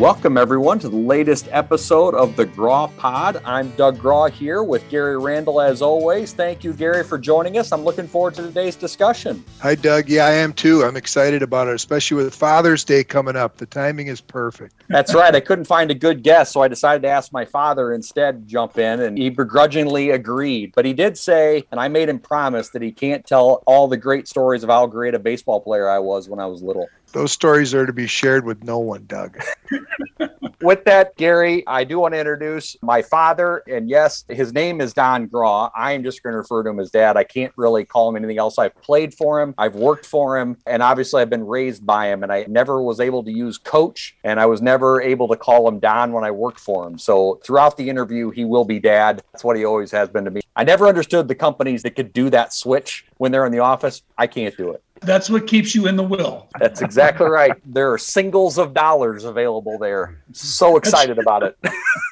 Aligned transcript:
Welcome, 0.00 0.38
everyone, 0.38 0.78
to 0.78 0.88
the 0.88 0.96
latest 0.96 1.46
episode 1.50 2.14
of 2.14 2.34
the 2.34 2.46
Grawe 2.46 2.88
Pod. 2.96 3.42
I'm 3.44 3.68
Doug 3.72 3.98
Grawe 3.98 4.30
here 4.30 4.62
with 4.62 4.88
Gary 4.88 5.18
Randall, 5.18 5.60
as 5.60 5.82
always. 5.82 6.32
Thank 6.32 6.64
you, 6.64 6.72
Gary, 6.72 7.04
for 7.04 7.18
joining 7.18 7.58
us. 7.58 7.70
I'm 7.70 7.84
looking 7.84 8.08
forward 8.08 8.32
to 8.36 8.42
today's 8.42 8.76
discussion. 8.76 9.44
Hi, 9.58 9.74
Doug. 9.74 10.08
Yeah, 10.08 10.24
I 10.24 10.30
am 10.30 10.54
too. 10.54 10.84
I'm 10.84 10.96
excited 10.96 11.42
about 11.42 11.68
it, 11.68 11.74
especially 11.74 12.24
with 12.24 12.34
Father's 12.34 12.82
Day 12.82 13.04
coming 13.04 13.36
up. 13.36 13.58
The 13.58 13.66
timing 13.66 14.06
is 14.06 14.22
perfect. 14.22 14.74
That's 14.88 15.12
right. 15.12 15.34
I 15.34 15.40
couldn't 15.40 15.66
find 15.66 15.90
a 15.90 15.94
good 15.94 16.22
guest, 16.22 16.52
so 16.52 16.62
I 16.62 16.68
decided 16.68 17.02
to 17.02 17.08
ask 17.08 17.30
my 17.30 17.44
father 17.44 17.92
instead 17.92 18.48
jump 18.48 18.78
in, 18.78 19.00
and 19.00 19.18
he 19.18 19.28
begrudgingly 19.28 20.12
agreed. 20.12 20.72
But 20.74 20.86
he 20.86 20.94
did 20.94 21.18
say, 21.18 21.64
and 21.70 21.78
I 21.78 21.88
made 21.88 22.08
him 22.08 22.20
promise 22.20 22.70
that 22.70 22.80
he 22.80 22.90
can't 22.90 23.26
tell 23.26 23.62
all 23.66 23.86
the 23.86 23.98
great 23.98 24.28
stories 24.28 24.62
of 24.62 24.70
how 24.70 24.86
great 24.86 25.12
a 25.12 25.18
baseball 25.18 25.60
player 25.60 25.90
I 25.90 25.98
was 25.98 26.26
when 26.26 26.40
I 26.40 26.46
was 26.46 26.62
little. 26.62 26.88
Those 27.12 27.32
stories 27.32 27.74
are 27.74 27.86
to 27.86 27.92
be 27.92 28.06
shared 28.06 28.44
with 28.44 28.62
no 28.62 28.78
one, 28.78 29.04
Doug. 29.06 29.40
with 30.62 30.84
that, 30.84 31.16
Gary, 31.16 31.66
I 31.66 31.82
do 31.82 31.98
want 31.98 32.14
to 32.14 32.20
introduce 32.20 32.76
my 32.82 33.02
father. 33.02 33.64
And 33.66 33.88
yes, 33.90 34.24
his 34.28 34.52
name 34.52 34.80
is 34.80 34.92
Don 34.92 35.26
Grawe. 35.28 35.70
I 35.74 35.92
am 35.92 36.04
just 36.04 36.22
going 36.22 36.34
to 36.34 36.38
refer 36.38 36.62
to 36.62 36.70
him 36.70 36.78
as 36.78 36.90
dad. 36.90 37.16
I 37.16 37.24
can't 37.24 37.52
really 37.56 37.84
call 37.84 38.08
him 38.08 38.16
anything 38.16 38.38
else. 38.38 38.58
I've 38.58 38.80
played 38.80 39.12
for 39.12 39.40
him, 39.40 39.54
I've 39.58 39.74
worked 39.74 40.06
for 40.06 40.38
him, 40.38 40.56
and 40.66 40.82
obviously 40.82 41.20
I've 41.20 41.30
been 41.30 41.46
raised 41.46 41.84
by 41.84 42.06
him. 42.06 42.22
And 42.22 42.32
I 42.32 42.44
never 42.48 42.80
was 42.80 43.00
able 43.00 43.24
to 43.24 43.32
use 43.32 43.58
coach, 43.58 44.16
and 44.22 44.38
I 44.38 44.46
was 44.46 44.62
never 44.62 45.02
able 45.02 45.26
to 45.28 45.36
call 45.36 45.66
him 45.66 45.80
Don 45.80 46.12
when 46.12 46.22
I 46.22 46.30
worked 46.30 46.60
for 46.60 46.86
him. 46.86 46.96
So 46.96 47.40
throughout 47.44 47.76
the 47.76 47.88
interview, 47.88 48.30
he 48.30 48.44
will 48.44 48.64
be 48.64 48.78
dad. 48.78 49.22
That's 49.32 49.42
what 49.42 49.56
he 49.56 49.64
always 49.64 49.90
has 49.90 50.08
been 50.08 50.24
to 50.26 50.30
me. 50.30 50.42
I 50.54 50.62
never 50.62 50.86
understood 50.86 51.26
the 51.26 51.34
companies 51.34 51.82
that 51.82 51.96
could 51.96 52.12
do 52.12 52.30
that 52.30 52.52
switch 52.52 53.06
when 53.16 53.32
they're 53.32 53.46
in 53.46 53.52
the 53.52 53.60
office. 53.60 54.02
I 54.16 54.26
can't 54.26 54.56
do 54.56 54.70
it. 54.70 54.82
That's 55.00 55.30
what 55.30 55.46
keeps 55.46 55.74
you 55.74 55.86
in 55.86 55.96
the 55.96 56.02
will. 56.02 56.48
That's 56.58 56.82
exactly 56.82 57.28
right. 57.28 57.52
There 57.64 57.92
are 57.92 57.98
singles 57.98 58.58
of 58.58 58.74
dollars 58.74 59.24
available 59.24 59.78
there. 59.78 60.22
So 60.32 60.76
excited 60.76 61.18
about 61.18 61.42
it. 61.42 61.58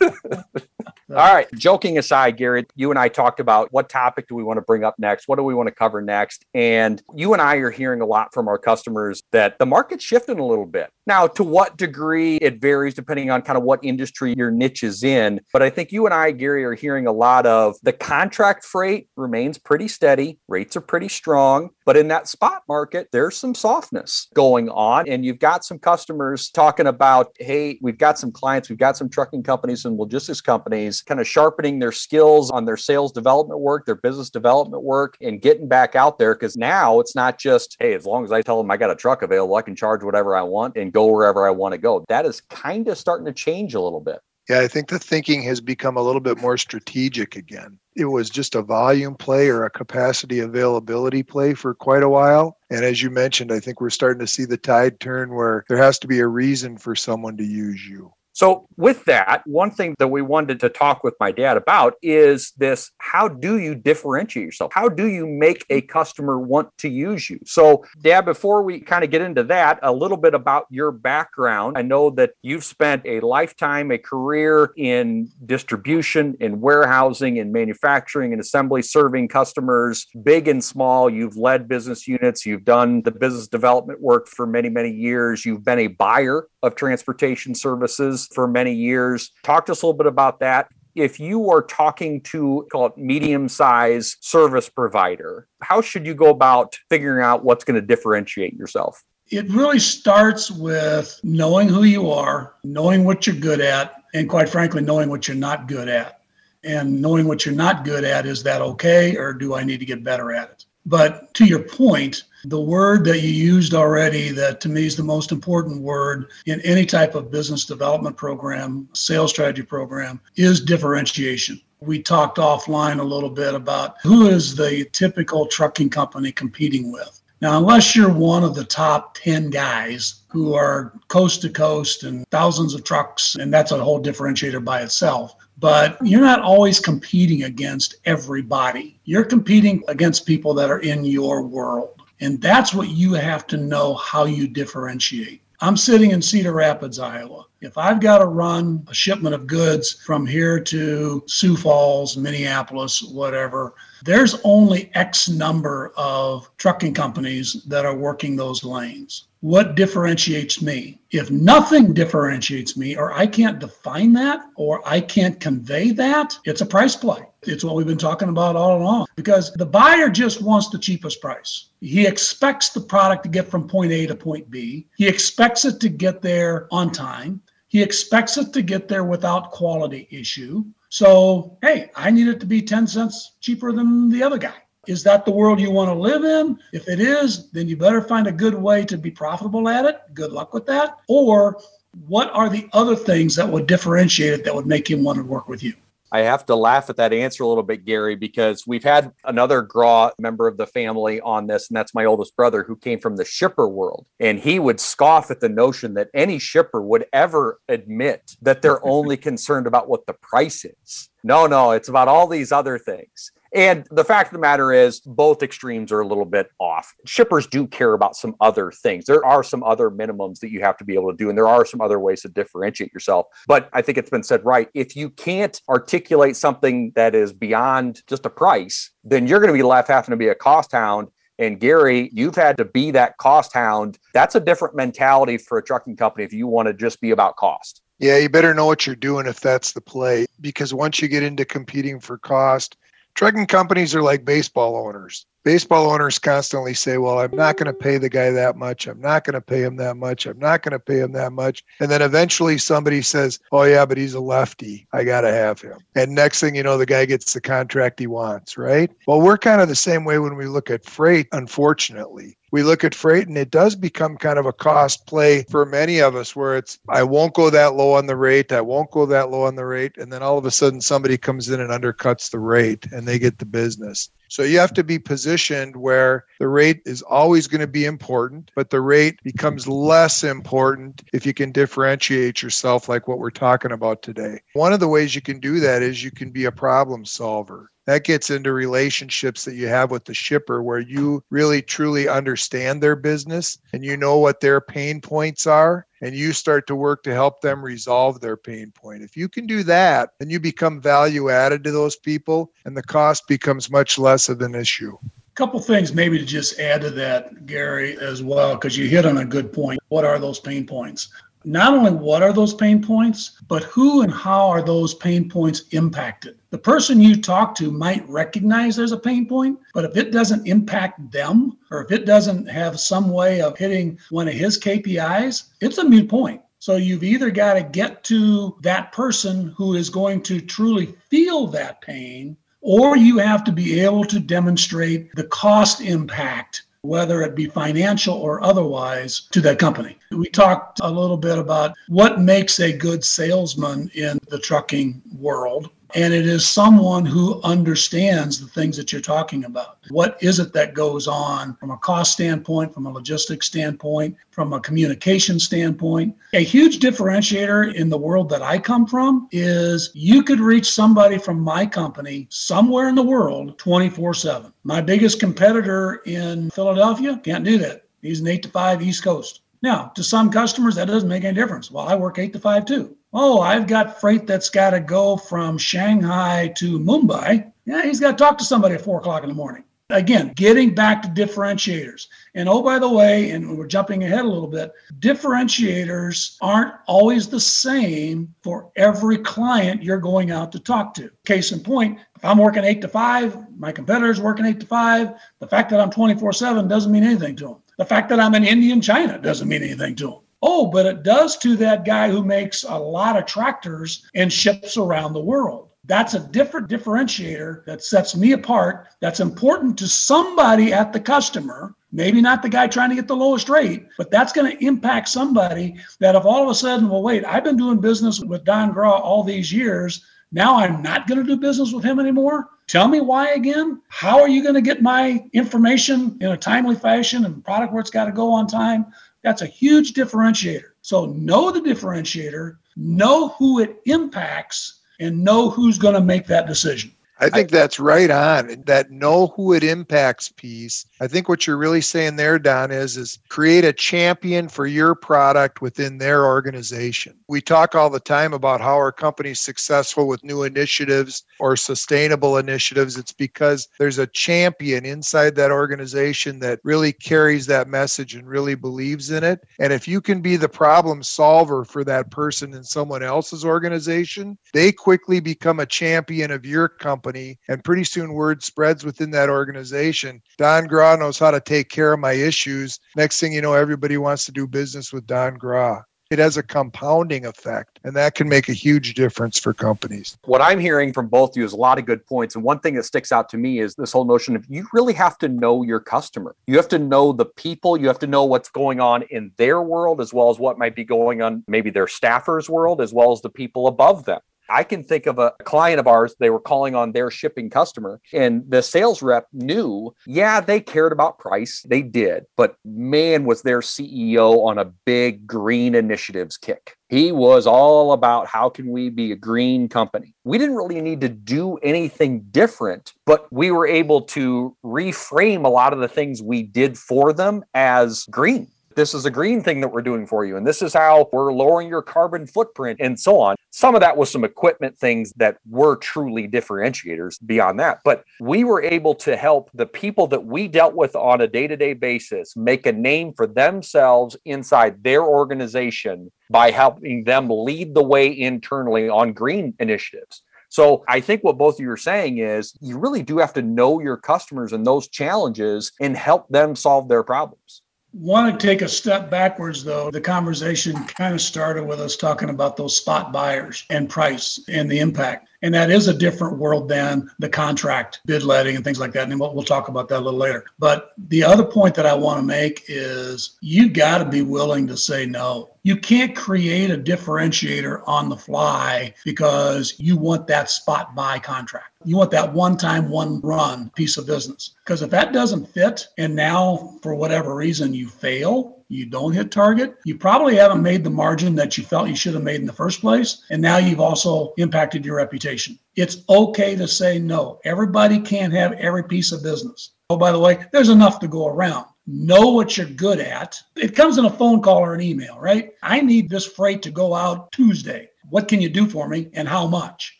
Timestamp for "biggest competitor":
364.80-366.02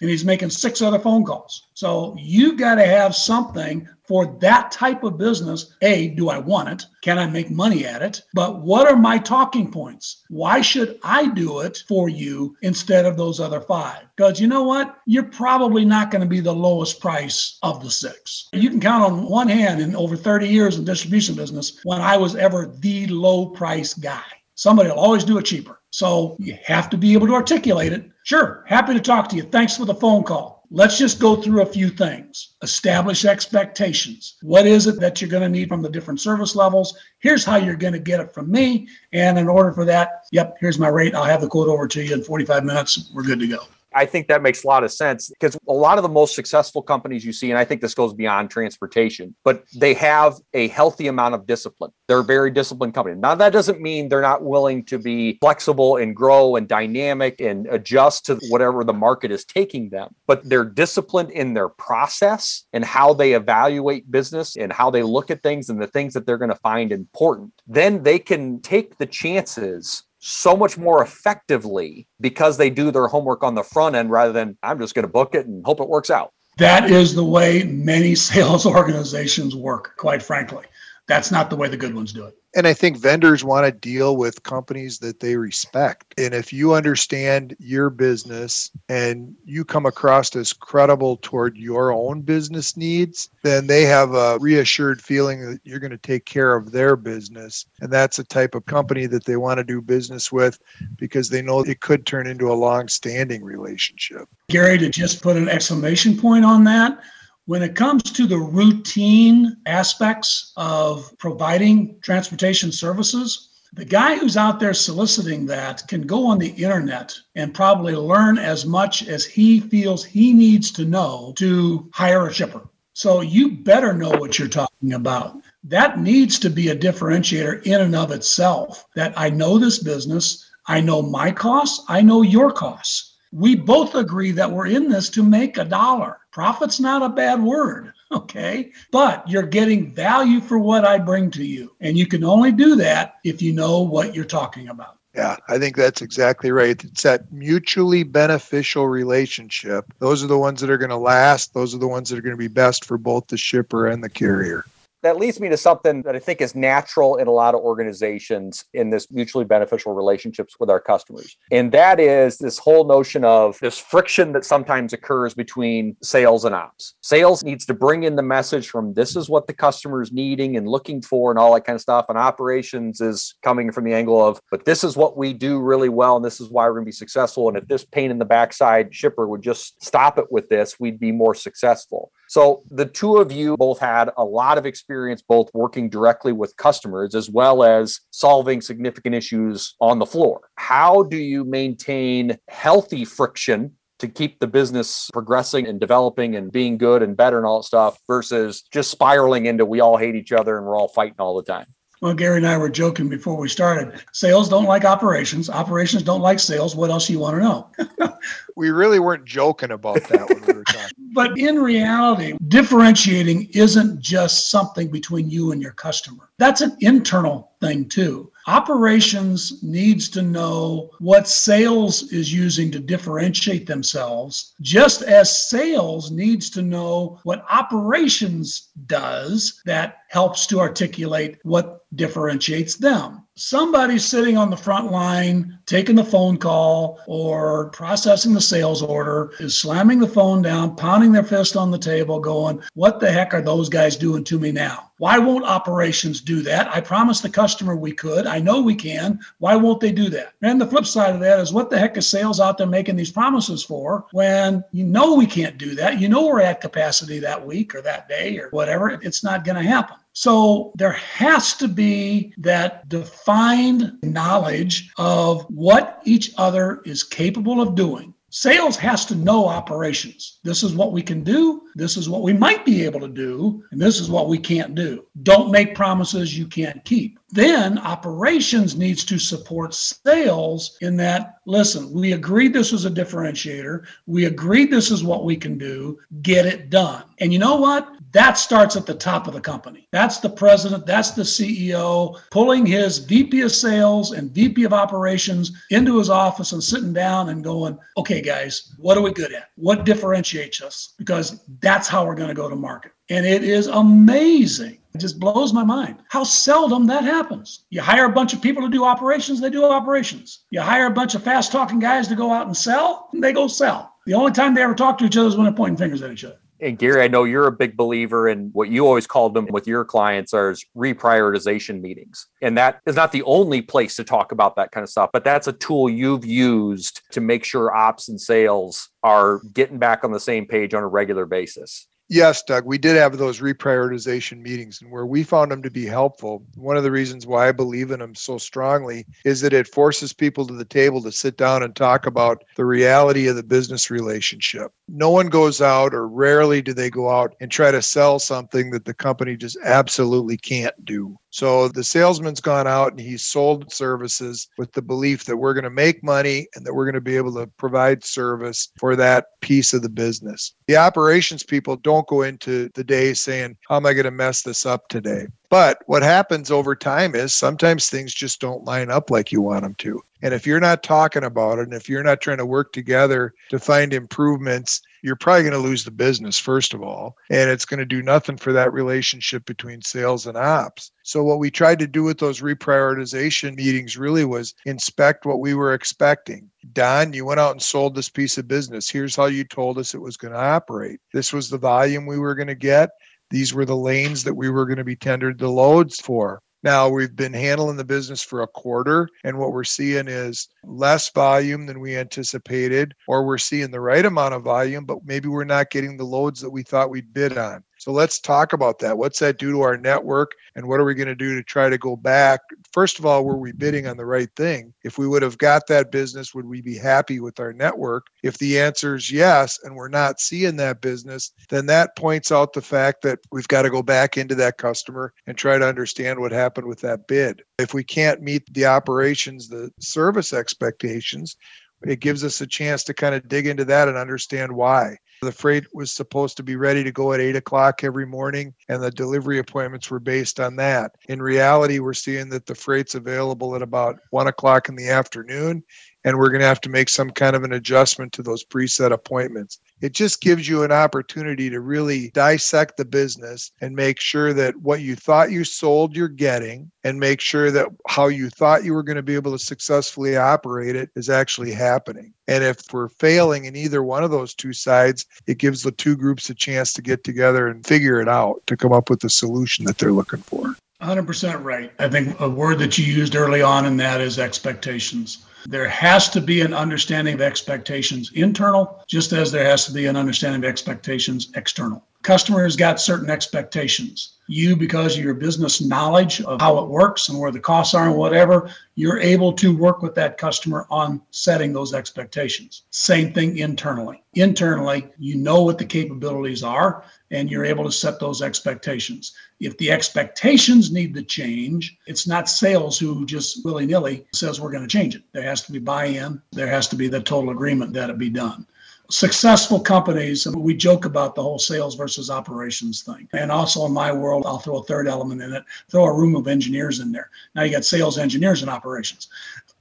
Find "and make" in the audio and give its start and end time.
453.60-454.00, 456.84-457.20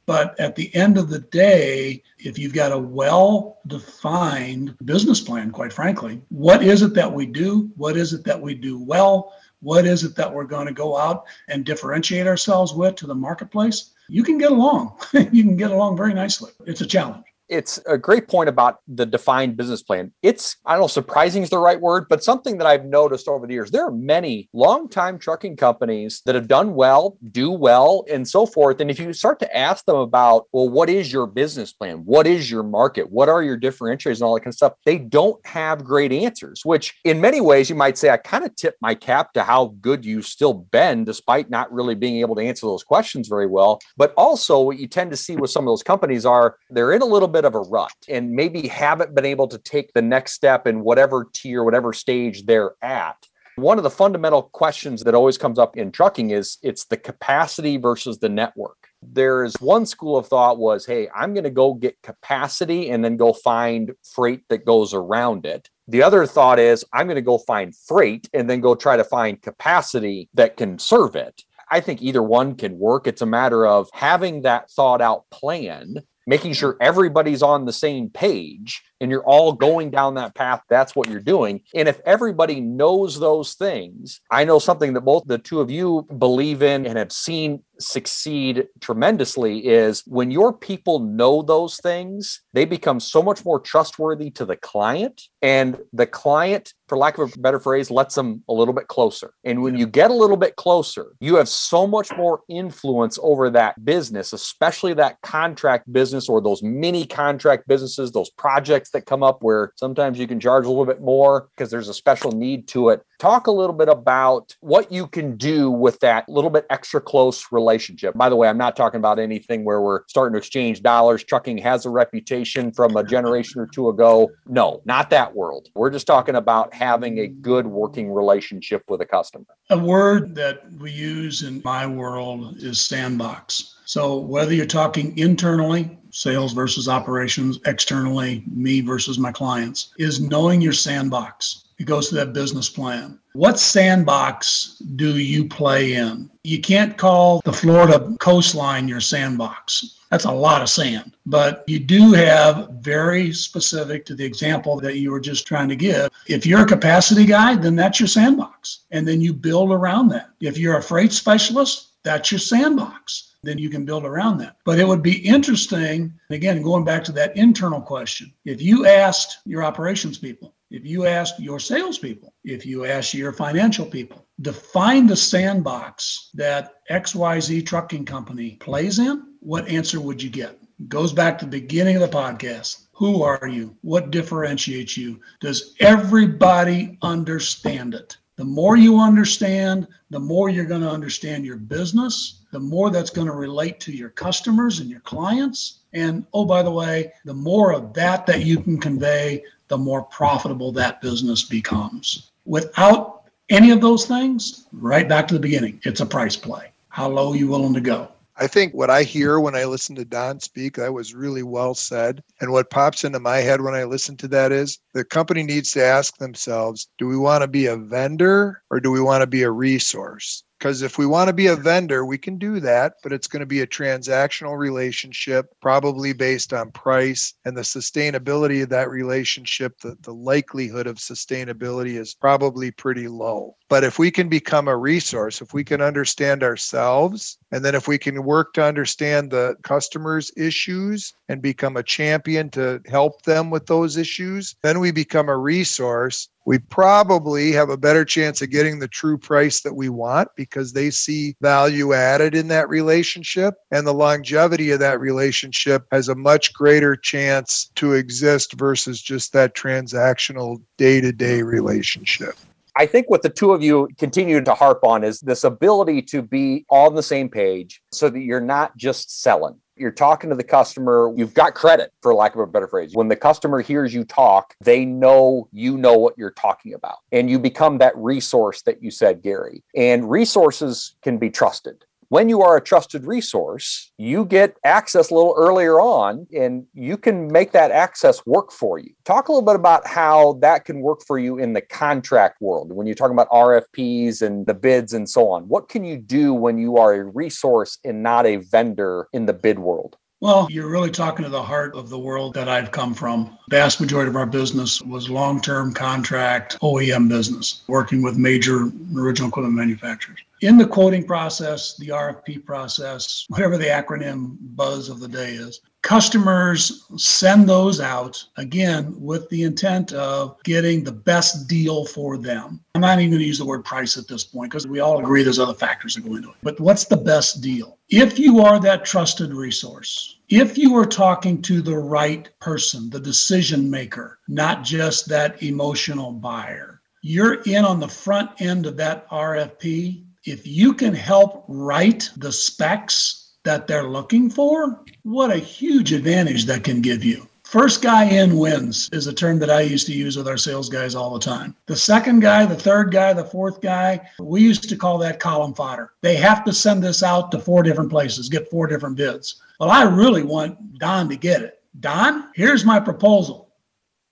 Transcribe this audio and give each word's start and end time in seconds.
But 0.06 0.38
at 0.40 0.56
the 0.56 0.74
end 0.76 0.98
of 0.98 1.10
the 1.10 1.20
day, 1.20 2.04
if 2.20 2.38
you've 2.38 2.54
got 2.54 2.74
a 2.74 2.78
well 2.78 3.60
defined 3.68 4.76
business 4.84 5.22
plan, 5.22 5.52
quite 5.52 5.72
frankly, 5.72 6.22
what 6.30 6.62
is 6.62 6.82
it 6.82 6.94
that 6.96 7.12
we 7.12 7.26
do? 7.26 7.72
What 7.78 7.96
is 7.96 8.12
it 8.12 8.26
that 8.26 8.40
we 8.40 8.54
do 8.54 8.78
well? 8.78 9.34
What 9.62 9.86
is 9.86 10.04
it 10.04 10.16
that 10.18 10.34
we're 10.34 10.44
going 10.44 10.68
to 10.68 10.74
go 10.74 10.98
out 10.98 11.24
and 11.48 11.64
differentiate 11.64 12.28
ourselves 12.28 12.74
with 12.74 12.96
to 12.96 13.08
the 13.08 13.16
marketplace? 13.16 13.92
You 14.10 14.24
can 14.24 14.38
get 14.38 14.52
along. 14.52 15.00
you 15.14 15.44
can 15.44 15.56
get 15.56 15.72
along 15.72 15.96
very 15.96 16.14
nicely. 16.14 16.52
It's 16.66 16.82
a 16.82 16.86
challenge 16.86 17.24
it's 17.50 17.80
a 17.88 17.98
great 17.98 18.28
point 18.28 18.50
about 18.50 18.78
the 18.88 19.06
defined 19.06 19.58
business 19.58 19.84
plan. 19.84 20.12
It's, 20.22 20.58
I 20.66 20.74
don't 20.74 20.82
know, 20.82 20.88
surprising 20.88 21.44
is 21.44 21.50
the 21.50 21.58
right 21.58 21.80
word, 21.80 22.08
but 22.10 22.24
something 22.24 22.58
that 22.58 22.68
I've 22.68 22.86
noticed 22.86 23.28
over 23.28 23.46
the 23.46 23.54
years. 23.54 23.72
There 23.72 23.86
are 23.86 23.92
many 23.92 24.50
long-time 24.54 25.20
trucking 25.20 25.58
companies 25.58 26.22
that 26.26 26.36
have 26.36 26.48
done 26.48 26.76
well, 26.76 27.18
do 27.32 27.52
well, 27.52 28.06
and 28.10 28.28
so 28.28 28.46
forth. 28.46 28.80
And 28.80 28.90
if 28.90 29.00
you 29.00 29.14
start 29.14 29.40
to 29.40 29.56
ask 29.56 29.86
them 29.86 29.98
about, 29.98 30.46
well, 30.52 30.70
what 30.70 30.90
is 30.90 31.12
your 31.12 31.28
business 31.28 31.74
plan? 31.74 32.04
What 32.06 32.28
is 32.28 32.50
your 32.50 32.64
market? 32.64 33.12
What 33.12 33.30
are 33.30 33.44
your 33.44 33.60
differentiators 33.60 34.16
and 34.16 34.24
all 34.24 34.34
that 34.36 34.42
kind 34.42 34.52
of 34.52 34.56
stuff? 34.56 34.74
They 34.86 34.98
don't 34.98 35.46
have 35.46 35.84
great 35.84 36.12
answers, 36.12 36.62
which 36.64 36.96
in 37.04 37.22
many 37.22 37.42
ways 37.42 37.70
you 37.70 37.76
might 37.76 37.98
say, 37.98 38.10
I 38.10 38.18
kind 38.18 38.46
of 38.46 38.56
tip 38.56 38.76
my 38.82 38.96
cap 38.96 39.34
to 39.34 39.44
how 39.44 39.76
good 39.82 40.06
you've 40.06 40.26
still 40.26 40.54
been, 40.54 41.04
despite 41.04 41.50
not 41.50 41.72
really 41.72 41.96
being 41.96 42.22
able 42.22 42.36
to 42.36 42.42
answer 42.42 42.66
those 42.66 42.84
questions 42.84 43.28
very 43.28 43.48
well. 43.48 43.80
But 43.98 44.14
also, 44.18 44.62
what 44.62 44.80
you 44.80 44.88
tend 44.88 45.12
to 45.12 45.18
see 45.18 45.36
with 45.36 45.52
some 45.52 45.66
of 45.66 45.72
those 45.72 45.84
companies 45.84 46.26
are 46.26 46.58
they're 46.70 46.94
in 46.94 47.02
a 47.02 47.06
little 47.06 47.28
bit 47.44 47.48
of 47.48 47.56
a 47.56 47.70
rut 47.70 47.94
and 48.08 48.32
maybe 48.32 48.68
haven't 48.68 49.14
been 49.14 49.26
able 49.26 49.48
to 49.50 49.58
take 49.58 49.94
the 49.94 50.02
next 50.02 50.34
step 50.34 50.66
in 50.66 50.84
whatever 50.84 51.28
tier, 51.34 51.64
whatever 51.64 51.92
stage 51.94 52.46
they're 52.46 52.76
at. 52.82 53.18
One 53.56 53.78
of 53.78 53.84
the 53.84 53.90
fundamental 53.90 54.44
questions 54.44 55.04
that 55.04 55.14
always 55.14 55.38
comes 55.38 55.60
up 55.60 55.78
in 55.78 55.92
trucking 55.92 56.32
is 56.32 56.58
it's 56.64 56.86
the 56.86 56.98
capacity 56.98 57.78
versus 57.78 58.18
the 58.18 58.30
network. 58.30 58.78
There 59.04 59.44
is 59.44 59.54
one 59.60 59.86
school 59.86 60.18
of 60.18 60.28
thought 60.28 60.58
was, 60.58 60.86
hey, 60.86 61.10
I'm 61.14 61.34
going 61.34 61.44
to 61.44 61.52
go 61.52 61.74
get 61.74 62.02
capacity 62.02 62.90
and 62.90 63.04
then 63.04 63.18
go 63.18 63.34
find 63.34 63.92
freight 64.16 64.44
that 64.50 64.66
goes 64.66 64.94
around 64.94 65.46
it. 65.46 65.70
The 65.88 66.02
other 66.02 66.26
thought 66.26 66.58
is, 66.58 66.86
I'm 66.94 67.06
going 67.06 67.16
to 67.16 67.22
go 67.22 67.38
find 67.38 67.76
freight 67.76 68.30
and 68.34 68.50
then 68.50 68.62
go 68.62 68.74
try 68.74 68.96
to 68.96 69.04
find 69.04 69.42
capacity 69.42 70.30
that 70.34 70.56
can 70.56 70.80
serve 70.80 71.16
it. 71.16 71.44
I 71.70 71.82
think 71.82 72.02
either 72.02 72.24
one 72.24 72.56
can 72.56 72.80
work. 72.80 73.06
It's 73.06 73.22
a 73.22 73.28
matter 73.28 73.68
of 73.68 73.90
having 73.94 74.44
that 74.44 74.72
thought 74.72 75.02
out 75.02 75.30
plan 75.30 75.98
making 76.26 76.54
sure 76.54 76.78
everybody's 76.80 77.44
on 77.44 77.66
the 77.66 77.74
same 77.74 78.10
page 78.10 78.84
and 79.04 79.12
you're 79.12 79.26
all 79.26 79.52
going 79.52 79.92
down 79.92 80.16
that 80.16 80.34
path 80.34 80.62
that's 80.70 80.96
what 80.96 81.10
you're 81.10 81.20
doing 81.20 81.62
and 81.76 81.90
if 81.90 82.00
everybody 82.06 82.62
knows 82.62 83.20
those 83.20 83.54
things 83.56 84.22
i 84.32 84.44
know 84.46 84.58
something 84.58 84.94
that 84.94 85.02
both 85.02 85.24
the 85.26 85.38
two 85.38 85.60
of 85.60 85.70
you 85.70 86.08
believe 86.18 86.64
in 86.64 86.86
and 86.86 86.98
have 86.98 87.12
seen 87.12 87.62
succeed 87.80 88.68
tremendously 88.80 89.66
is 89.68 90.04
when 90.06 90.32
your 90.32 90.54
people 90.54 91.00
know 91.00 91.42
those 91.42 91.78
things, 91.78 92.42
they 92.54 92.66
become 92.66 93.00
so 93.00 93.22
much 93.22 93.44
more 93.46 93.60
trustworthy 93.60 94.30
to 94.32 94.46
the 94.46 94.56
client. 94.56 95.22
And 95.42 95.78
the 95.92 96.08
client, 96.08 96.74
for 96.88 96.98
lack 96.98 97.18
of 97.18 97.34
a 97.36 97.40
better 97.40 97.60
phrase, 97.60 97.92
lets 97.92 98.16
them 98.16 98.44
a 98.48 98.54
little 98.54 98.74
bit 98.74 98.88
closer. 98.88 99.34
And 99.44 99.62
when 99.62 99.78
you 99.78 99.88
get 99.88 100.12
a 100.12 100.14
little 100.14 100.38
bit 100.38 100.56
closer, 100.56 101.14
you 101.20 101.36
have 101.36 101.50
so 101.50 101.86
much 101.86 102.16
more 102.16 102.42
influence 102.50 103.20
over 103.22 103.50
that 103.52 103.84
business, 103.84 104.34
especially 104.34 104.94
that 104.96 105.22
contract 105.22 105.92
business 105.92 106.30
or 106.30 106.42
those 106.42 106.64
mini 106.64 107.06
contract 107.06 107.68
businesses, 107.68 108.12
those 108.12 108.30
projects 108.32 108.92
that 108.94 109.06
come 109.06 109.24
up 109.24 109.44
where 109.44 109.72
sometimes 109.76 110.18
you 110.18 110.28
can 110.28 110.40
charge 110.40 110.66
a 110.66 110.70
little 110.70 110.86
bit 110.86 111.02
more 111.02 111.50
because 111.56 111.70
there's 111.70 111.90
a 111.90 111.94
special 111.94 112.32
need 112.32 112.68
to 112.70 112.90
it. 112.90 113.06
Talk 113.20 113.48
a 113.48 113.52
little 113.52 113.76
bit 113.76 113.90
about 113.90 114.56
what 114.62 114.92
you 114.92 115.08
can 115.08 115.38
do 115.38 115.70
with 115.70 116.00
that 116.00 116.28
little 116.28 116.50
bit 116.50 116.66
extra 116.70 117.00
close 117.00 117.48
relationship. 117.52 118.16
By 118.16 118.30
the 118.30 118.36
way, 118.36 118.48
I'm 118.48 118.58
not 118.58 118.76
talking 118.76 118.98
about 118.98 119.20
anything 119.20 119.64
where 119.64 119.82
we're 119.82 120.02
starting 120.08 120.34
to 120.34 120.40
exchange 120.40 120.82
dollars. 120.82 121.24
Trucking 121.24 121.58
has 121.60 121.86
a 121.86 121.90
reputation 121.90 122.72
from 122.72 122.96
a 122.96 123.04
generation 123.04 123.62
or 123.62 123.68
two 123.68 123.90
ago. 123.90 124.30
No, 124.48 124.82
not 124.86 125.10
that 125.12 125.36
world. 125.36 125.70
We're 125.76 125.90
just 125.90 126.08
talking 126.08 126.36
about 126.36 126.74
having 126.74 127.20
a 127.20 127.28
good 127.28 127.68
working 127.68 128.12
relationship 128.12 128.84
with 128.88 129.02
a 129.02 129.06
customer. 129.06 129.46
A 129.70 129.78
word 129.78 130.36
that 130.36 130.72
we 130.74 130.92
use 130.92 131.44
in 131.44 131.62
my 131.64 131.88
world 131.88 132.58
is 132.58 132.80
sandbox. 132.80 133.78
So 133.94 134.18
whether 134.18 134.56
you're 134.56 134.66
talking 134.66 135.16
internally, 135.20 136.00
sales 136.10 136.52
versus 136.52 136.90
operations, 136.90 137.60
externally, 137.68 138.44
me 138.52 138.82
versus 138.82 139.20
my 139.20 139.32
clients, 139.32 139.94
is 140.00 140.20
knowing 140.20 140.62
your 140.62 140.74
sandbox. 140.74 141.66
It 141.78 141.84
goes 141.84 142.10
to 142.10 142.16
that 142.16 142.34
business 142.34 142.68
plan. 142.68 143.20
What 143.34 143.60
sandbox 143.60 144.80
do 144.96 145.20
you 145.20 145.48
play 145.48 145.94
in? 145.94 146.32
You 146.44 146.60
can't 146.60 146.98
call 146.98 147.40
the 147.46 147.54
Florida 147.54 148.16
coastline 148.20 148.88
your 148.88 149.00
sandbox. 149.00 150.00
That's 150.10 150.26
a 150.26 150.32
lot 150.32 150.64
of 150.64 150.70
sand. 150.70 151.16
But 151.28 151.64
you 151.68 151.78
do 151.78 152.14
have 152.14 152.70
very 152.80 153.32
specific 153.32 154.08
to 154.08 154.16
the 154.16 154.26
example 154.26 154.80
that 154.80 154.98
you 154.98 155.12
were 155.12 155.20
just 155.20 155.46
trying 155.46 155.70
to 155.70 155.76
give. 155.76 156.10
If 156.26 156.48
you're 156.48 156.64
a 156.64 156.66
capacity 156.66 157.28
guy, 157.28 157.58
then 157.58 157.76
that's 157.76 158.00
your 158.00 158.08
sandbox. 158.08 158.86
And 158.90 159.08
then 159.08 159.22
you 159.22 159.34
build 159.34 159.72
around 159.72 160.08
that. 160.08 160.32
If 160.40 160.58
you're 160.58 160.80
a 160.80 160.82
freight 160.82 161.14
specialist, 161.14 161.90
that's 162.02 162.32
your 162.32 162.40
sandbox 162.40 163.30
then 163.44 163.58
you 163.58 163.70
can 163.70 163.86
build 163.86 164.06
around 164.06 164.38
that. 164.40 164.58
But 164.64 164.80
it 164.80 164.88
would 164.88 165.04
be 165.04 165.18
interesting, 165.18 166.14
again, 166.30 166.62
going 166.62 166.86
back 166.86 167.04
to 167.06 167.12
that 167.14 167.38
internal 167.38 167.82
question, 167.82 168.34
if 168.46 168.62
you 168.62 168.88
asked 168.88 169.40
your 169.46 169.64
operations 169.64 170.18
people, 170.18 170.56
if 170.72 170.86
you 170.86 171.06
asked 171.06 171.40
your 171.40 171.60
salespeople, 171.60 172.34
if 172.44 172.66
you 172.66 172.86
asked 172.86 173.14
your 173.14 173.32
financial 173.32 173.86
people, 173.86 174.26
define 174.42 175.06
the 175.06 175.16
sandbox 175.16 176.32
that 176.34 176.76
XYZ 176.90 177.66
trucking 177.66 178.06
company 178.06 178.58
plays 178.60 178.98
in, 178.98 179.34
what 179.42 179.68
answer 179.68 180.02
would 180.02 180.24
you 180.24 180.32
get? 180.32 180.58
Goes 180.88 181.14
back 181.14 181.38
to 181.38 181.46
the 181.46 181.52
beginning 181.52 181.96
of 181.96 182.02
the 182.02 182.18
podcast. 182.18 182.88
Who 182.94 183.22
are 183.22 183.48
you? 183.48 183.78
What 183.82 184.10
differentiates 184.10 184.98
you? 184.98 185.20
Does 185.42 185.76
everybody 185.80 186.98
understand 187.02 187.94
it? 187.94 188.18
The 188.36 188.46
more 188.46 188.76
you 188.76 189.00
understand, 189.00 189.88
the 190.10 190.20
more 190.20 190.50
you're 190.50 190.66
going 190.66 190.82
to 190.82 190.90
understand 190.90 191.46
your 191.46 191.58
business, 191.58 192.43
the 192.54 192.60
more 192.60 192.92
that's 192.92 193.10
going 193.10 193.26
to 193.26 193.34
relate 193.34 193.80
to 193.80 193.92
your 193.92 194.12
customers 194.12 194.80
and 194.80 194.88
your 194.88 195.00
clients. 195.00 195.80
And 195.92 196.24
oh, 196.36 196.46
by 196.46 196.62
the 196.62 196.70
way, 196.70 197.12
the 197.26 197.34
more 197.34 197.74
of 197.74 197.94
that 197.96 198.28
that 198.28 198.46
you 198.46 198.62
can 198.62 198.80
convey, 198.80 199.44
the 199.70 199.78
more 199.78 200.04
profitable 200.04 200.72
that 200.74 201.02
business 201.02 201.44
becomes. 201.44 202.30
Without 202.46 203.24
any 203.50 203.72
of 203.72 203.82
those 203.82 204.06
things, 204.06 204.68
right 204.72 205.10
back 205.10 205.28
to 205.30 205.34
the 205.34 205.40
beginning, 205.40 205.82
it's 205.84 206.02
a 206.02 206.06
price 206.06 206.36
play. 206.36 206.72
How 206.90 207.10
low 207.10 207.32
are 207.32 207.36
you 207.36 207.48
willing 207.48 207.74
to 207.74 207.82
go? 207.82 208.08
I 208.38 208.46
think 208.46 208.74
what 208.74 208.90
I 208.90 209.02
hear 209.02 209.40
when 209.40 209.56
I 209.56 209.66
listen 209.66 209.96
to 209.96 210.06
Don 210.06 210.40
speak, 210.40 210.76
that 210.76 210.94
was 210.94 211.14
really 211.14 211.44
well 211.44 211.74
said. 211.74 212.24
And 212.40 212.52
what 212.52 212.70
pops 212.70 213.04
into 213.04 213.20
my 213.20 213.38
head 213.38 213.62
when 213.62 213.74
I 213.74 213.84
listen 213.84 214.16
to 214.18 214.28
that 214.30 214.52
is 214.52 214.78
the 214.94 215.04
company 215.04 215.42
needs 215.42 215.72
to 215.72 215.84
ask 215.84 216.18
themselves 216.18 216.88
do 217.00 217.08
we 217.08 217.18
want 217.18 217.42
to 217.42 217.48
be 217.48 217.66
a 217.66 217.78
vendor 217.78 218.62
or 218.70 218.80
do 218.80 218.92
we 218.92 219.02
want 219.02 219.22
to 219.22 219.28
be 219.28 219.42
a 219.42 219.52
resource? 219.52 220.44
Because 220.64 220.82
if 220.82 220.98
we 220.98 221.06
want 221.06 221.28
to 221.28 221.34
be 221.34 221.48
a 221.48 221.58
vendor, 221.58 222.06
we 222.06 222.18
can 222.18 222.38
do 222.38 222.62
that, 222.62 222.94
but 223.04 223.12
it's 223.12 223.28
going 223.28 223.42
to 223.42 223.46
be 223.46 223.60
a 223.60 223.68
transactional 223.68 224.58
relationship, 224.58 225.54
probably 225.62 226.14
based 226.14 226.54
on 226.54 226.72
price 226.72 227.34
and 227.44 227.58
the 227.58 227.64
sustainability 227.64 228.64
of 228.64 228.70
that 228.70 228.90
relationship. 228.90 229.78
The, 229.82 229.98
the 230.04 230.14
likelihood 230.14 230.88
of 230.88 231.00
sustainability 231.00 232.00
is 232.00 232.14
probably 232.14 232.72
pretty 232.72 233.10
low. 233.10 233.58
But 233.68 233.84
if 233.84 234.00
we 234.00 234.10
can 234.10 234.30
become 234.30 234.70
a 234.70 234.78
resource, 234.78 235.42
if 235.42 235.54
we 235.54 235.66
can 235.66 235.82
understand 235.82 236.44
ourselves, 236.44 237.38
and 237.52 237.66
then 237.66 237.76
if 237.76 237.90
we 237.90 237.98
can 237.98 238.24
work 238.24 238.54
to 238.54 238.64
understand 238.64 239.32
the 239.32 239.58
customer's 239.64 240.32
issues 240.38 241.14
and 241.28 241.42
become 241.42 241.76
a 241.76 241.84
champion 241.84 242.50
to 242.52 242.80
help 242.88 243.24
them 243.24 243.50
with 243.50 243.66
those 243.66 243.98
issues, 243.98 244.56
then 244.62 244.80
we 244.80 244.92
become 244.92 245.28
a 245.28 245.38
resource 245.38 246.30
we 246.46 246.60
probably 246.60 247.52
have 247.52 247.70
a 247.70 247.78
better 247.78 248.04
chance 248.04 248.42
of 248.42 248.50
getting 248.50 248.80
the 248.80 248.88
true 248.88 249.18
price 249.18 249.62
that 249.62 249.76
we 249.76 249.90
want 249.90 250.28
because 250.36 250.74
they 250.74 250.90
see 250.90 251.36
value 251.42 251.94
added 251.94 252.36
in 252.36 252.48
that 252.50 252.70
relationship. 252.70 253.56
And 253.72 253.88
the 253.88 253.94
longevity 253.94 254.72
of 254.72 254.80
that 254.80 255.00
relationship 255.00 255.86
has 255.92 256.10
a 256.10 256.16
much 256.16 256.54
greater 256.54 256.96
chance 256.96 257.72
to 257.76 257.94
exist 257.94 258.54
versus 258.54 259.02
just 259.02 259.34
that 259.34 259.56
transactional 259.56 260.62
day 260.78 261.00
to 261.02 261.12
day 261.12 261.42
relationship. 261.42 262.36
I 262.76 262.88
think 262.88 263.10
what 263.10 263.22
the 263.22 263.30
two 263.30 263.54
of 263.54 263.62
you 263.62 263.88
continue 264.00 264.42
to 264.42 264.54
harp 264.54 264.84
on 264.84 265.04
is 265.04 265.20
this 265.20 265.44
ability 265.44 266.02
to 266.04 266.24
be 266.24 266.66
on 266.70 266.96
the 266.96 267.04
same 267.04 267.30
page 267.30 267.82
so 267.92 268.10
that 268.10 268.20
you're 268.20 268.42
not 268.42 268.76
just 268.78 269.22
selling 269.22 269.60
you're 269.76 269.92
talking 269.92 270.30
to 270.30 270.36
the 270.36 270.44
customer, 270.44 271.12
you've 271.16 271.34
got 271.34 271.56
credit, 271.56 271.92
for 272.02 272.14
lack 272.14 272.36
of 272.36 272.42
a 272.42 272.48
better 272.48 272.68
phrase. 272.68 272.92
When 272.94 273.08
the 273.08 273.16
customer 273.16 273.62
hears 273.62 273.94
you 273.94 274.04
talk, 274.04 274.56
they 274.62 274.86
know 274.86 275.48
you 275.52 275.78
know 275.78 275.98
what 275.98 276.18
you're 276.18 276.32
talking 276.32 276.74
about. 276.74 276.98
And 277.12 277.30
you 277.30 277.40
become 277.40 277.78
that 277.80 277.96
resource 277.98 278.62
that 278.64 278.84
you 278.84 278.92
said, 278.92 279.22
Gary. 279.22 279.64
And 279.76 280.10
resources 280.10 280.96
can 281.02 281.18
be 281.18 281.30
trusted 281.30 281.86
when 282.14 282.30
you 282.30 282.44
are 282.44 282.56
a 282.56 282.62
trusted 282.62 283.08
resource, 283.08 283.92
you 283.98 284.24
get 284.24 284.56
access 284.64 285.10
a 285.10 285.16
little 285.16 285.34
earlier 285.36 285.80
on 285.80 286.28
and 286.32 286.64
you 286.76 286.96
can 286.96 287.26
make 287.32 287.54
that 287.54 287.72
access 287.72 288.24
work 288.28 288.52
for 288.52 288.78
you. 288.78 288.94
Talk 289.04 289.30
a 289.30 289.32
little 289.32 289.44
bit 289.44 289.56
about 289.56 289.88
how 289.88 290.34
that 290.34 290.64
can 290.64 290.82
work 290.82 291.02
for 291.08 291.18
you 291.18 291.40
in 291.40 291.54
the 291.54 291.62
contract 291.62 292.40
world. 292.40 292.72
When 292.72 292.86
you're 292.86 292.96
talking 292.96 293.16
about 293.16 293.32
RFPs 293.32 294.22
and 294.22 294.46
the 294.46 294.54
bids 294.54 294.94
and 294.94 295.10
so 295.10 295.28
on, 295.28 295.48
what 295.48 295.70
can 295.70 295.84
you 295.84 295.98
do 295.98 296.36
when 296.36 296.60
you 296.60 296.78
are 296.78 296.94
a 296.94 297.04
resource 297.04 297.80
and 297.84 298.04
not 298.04 298.28
a 298.28 298.36
vendor 298.36 299.08
in 299.12 299.26
the 299.26 299.34
bid 299.34 299.58
world? 299.58 299.98
Well, 300.22 300.48
you're 300.52 300.70
really 300.70 300.92
talking 300.92 301.26
to 301.26 301.30
the 301.30 301.44
heart 301.44 301.76
of 301.76 301.90
the 301.90 302.00
world 302.00 302.36
that 302.36 302.48
I've 302.48 302.70
come 302.70 302.94
from. 302.94 303.38
Vast 303.50 303.82
majority 303.82 304.08
of 304.08 304.16
our 304.16 304.28
business 304.28 304.82
was 304.84 305.10
long-term 305.10 305.74
contract 305.74 306.58
OEM 306.62 307.10
business, 307.10 307.64
working 307.68 308.04
with 308.04 308.18
major 308.18 308.70
original 308.96 309.30
equipment 309.30 309.56
manufacturers. 309.56 310.20
In 310.44 310.58
the 310.58 310.68
quoting 310.68 311.06
process, 311.06 311.78
the 311.78 311.88
RFP 311.88 312.46
process, 312.46 313.26
whatever 313.30 313.58
the 313.58 313.68
acronym 313.68 314.36
buzz 314.42 314.90
of 314.90 315.00
the 315.00 315.08
day 315.08 315.36
is, 315.36 315.62
customers 315.84 316.86
send 316.98 317.48
those 317.48 317.80
out 317.80 318.22
again 318.36 318.94
with 319.00 319.30
the 319.30 319.44
intent 319.44 319.94
of 319.94 320.36
getting 320.44 320.84
the 320.84 320.92
best 320.92 321.48
deal 321.48 321.86
for 321.86 322.18
them. 322.18 322.60
I'm 322.76 322.82
not 322.82 323.00
even 323.00 323.12
going 323.12 323.22
to 323.22 323.26
use 323.26 323.38
the 323.38 323.46
word 323.46 323.64
price 323.64 323.96
at 323.96 324.10
this 324.10 324.26
point 324.26 324.52
because 324.52 324.68
we 324.68 324.82
all 324.82 325.00
agree 325.00 325.24
there's 325.24 325.40
other 325.40 325.54
factors 325.54 325.96
that 325.96 326.04
go 326.04 326.16
into 326.16 326.32
it. 326.32 326.36
But 326.44 326.60
what's 326.60 326.84
the 326.84 326.98
best 326.98 327.40
deal? 327.40 327.78
If 327.88 328.20
you 328.20 328.42
are 328.42 328.60
that 328.60 328.84
trusted 328.84 329.34
resource, 329.34 330.20
if 330.28 330.58
you 330.58 330.76
are 330.76 330.86
talking 330.86 331.42
to 331.44 331.62
the 331.62 331.78
right 331.78 332.30
person, 332.42 332.90
the 332.90 333.00
decision 333.00 333.70
maker, 333.70 334.20
not 334.28 334.66
just 334.66 335.08
that 335.08 335.42
emotional 335.42 336.12
buyer, 336.12 336.82
you're 337.06 337.42
in 337.44 337.66
on 337.66 337.82
the 337.82 337.88
front 337.88 338.42
end 338.42 338.66
of 338.66 338.78
that 338.78 339.10
RFP. 339.10 340.03
If 340.26 340.48
you 340.48 340.74
can 340.74 340.94
help 340.94 341.44
write 341.50 342.10
the 342.16 342.32
specs 342.32 343.34
that 343.44 343.68
they're 343.68 343.90
looking 343.90 344.30
for, 344.30 344.82
what 345.02 345.32
a 345.32 345.38
huge 345.38 345.92
advantage 345.92 346.46
that 346.46 346.64
can 346.64 346.82
give 346.82 347.04
you. 347.04 347.28
First 347.44 347.82
guy 347.82 348.06
in 348.06 348.38
wins 348.38 348.90
is 348.94 349.06
a 349.08 349.14
term 349.14 349.38
that 349.40 349.50
I 349.50 349.62
used 349.62 349.86
to 349.88 349.94
use 349.94 350.16
with 350.16 350.30
our 350.30 350.38
sales 350.38 350.70
guys 350.70 350.96
all 350.96 351.14
the 351.14 351.20
time. 351.20 351.58
The 351.66 351.76
second 351.76 352.22
guy, 352.22 352.46
the 352.46 352.56
third 352.56 352.90
guy, 352.90 353.12
the 353.12 353.26
fourth 353.26 353.60
guy, 353.60 354.00
we 354.18 354.42
used 354.42 354.70
to 354.70 354.78
call 354.78 354.98
that 355.00 355.20
column 355.20 355.54
fodder. 355.54 355.92
They 356.00 356.16
have 356.16 356.46
to 356.46 356.54
send 356.54 356.82
this 356.82 357.04
out 357.04 357.30
to 357.32 357.40
four 357.40 357.62
different 357.62 357.90
places, 357.90 358.30
get 358.30 358.50
four 358.50 358.66
different 358.68 358.96
bids. 358.96 359.42
Well, 359.60 359.72
I 359.72 359.84
really 359.84 360.24
want 360.24 360.80
Don 360.80 361.10
to 361.10 361.18
get 361.18 361.42
it. 361.42 361.62
Don, 361.82 362.30
here's 362.34 362.64
my 362.64 362.80
proposal. 362.80 363.50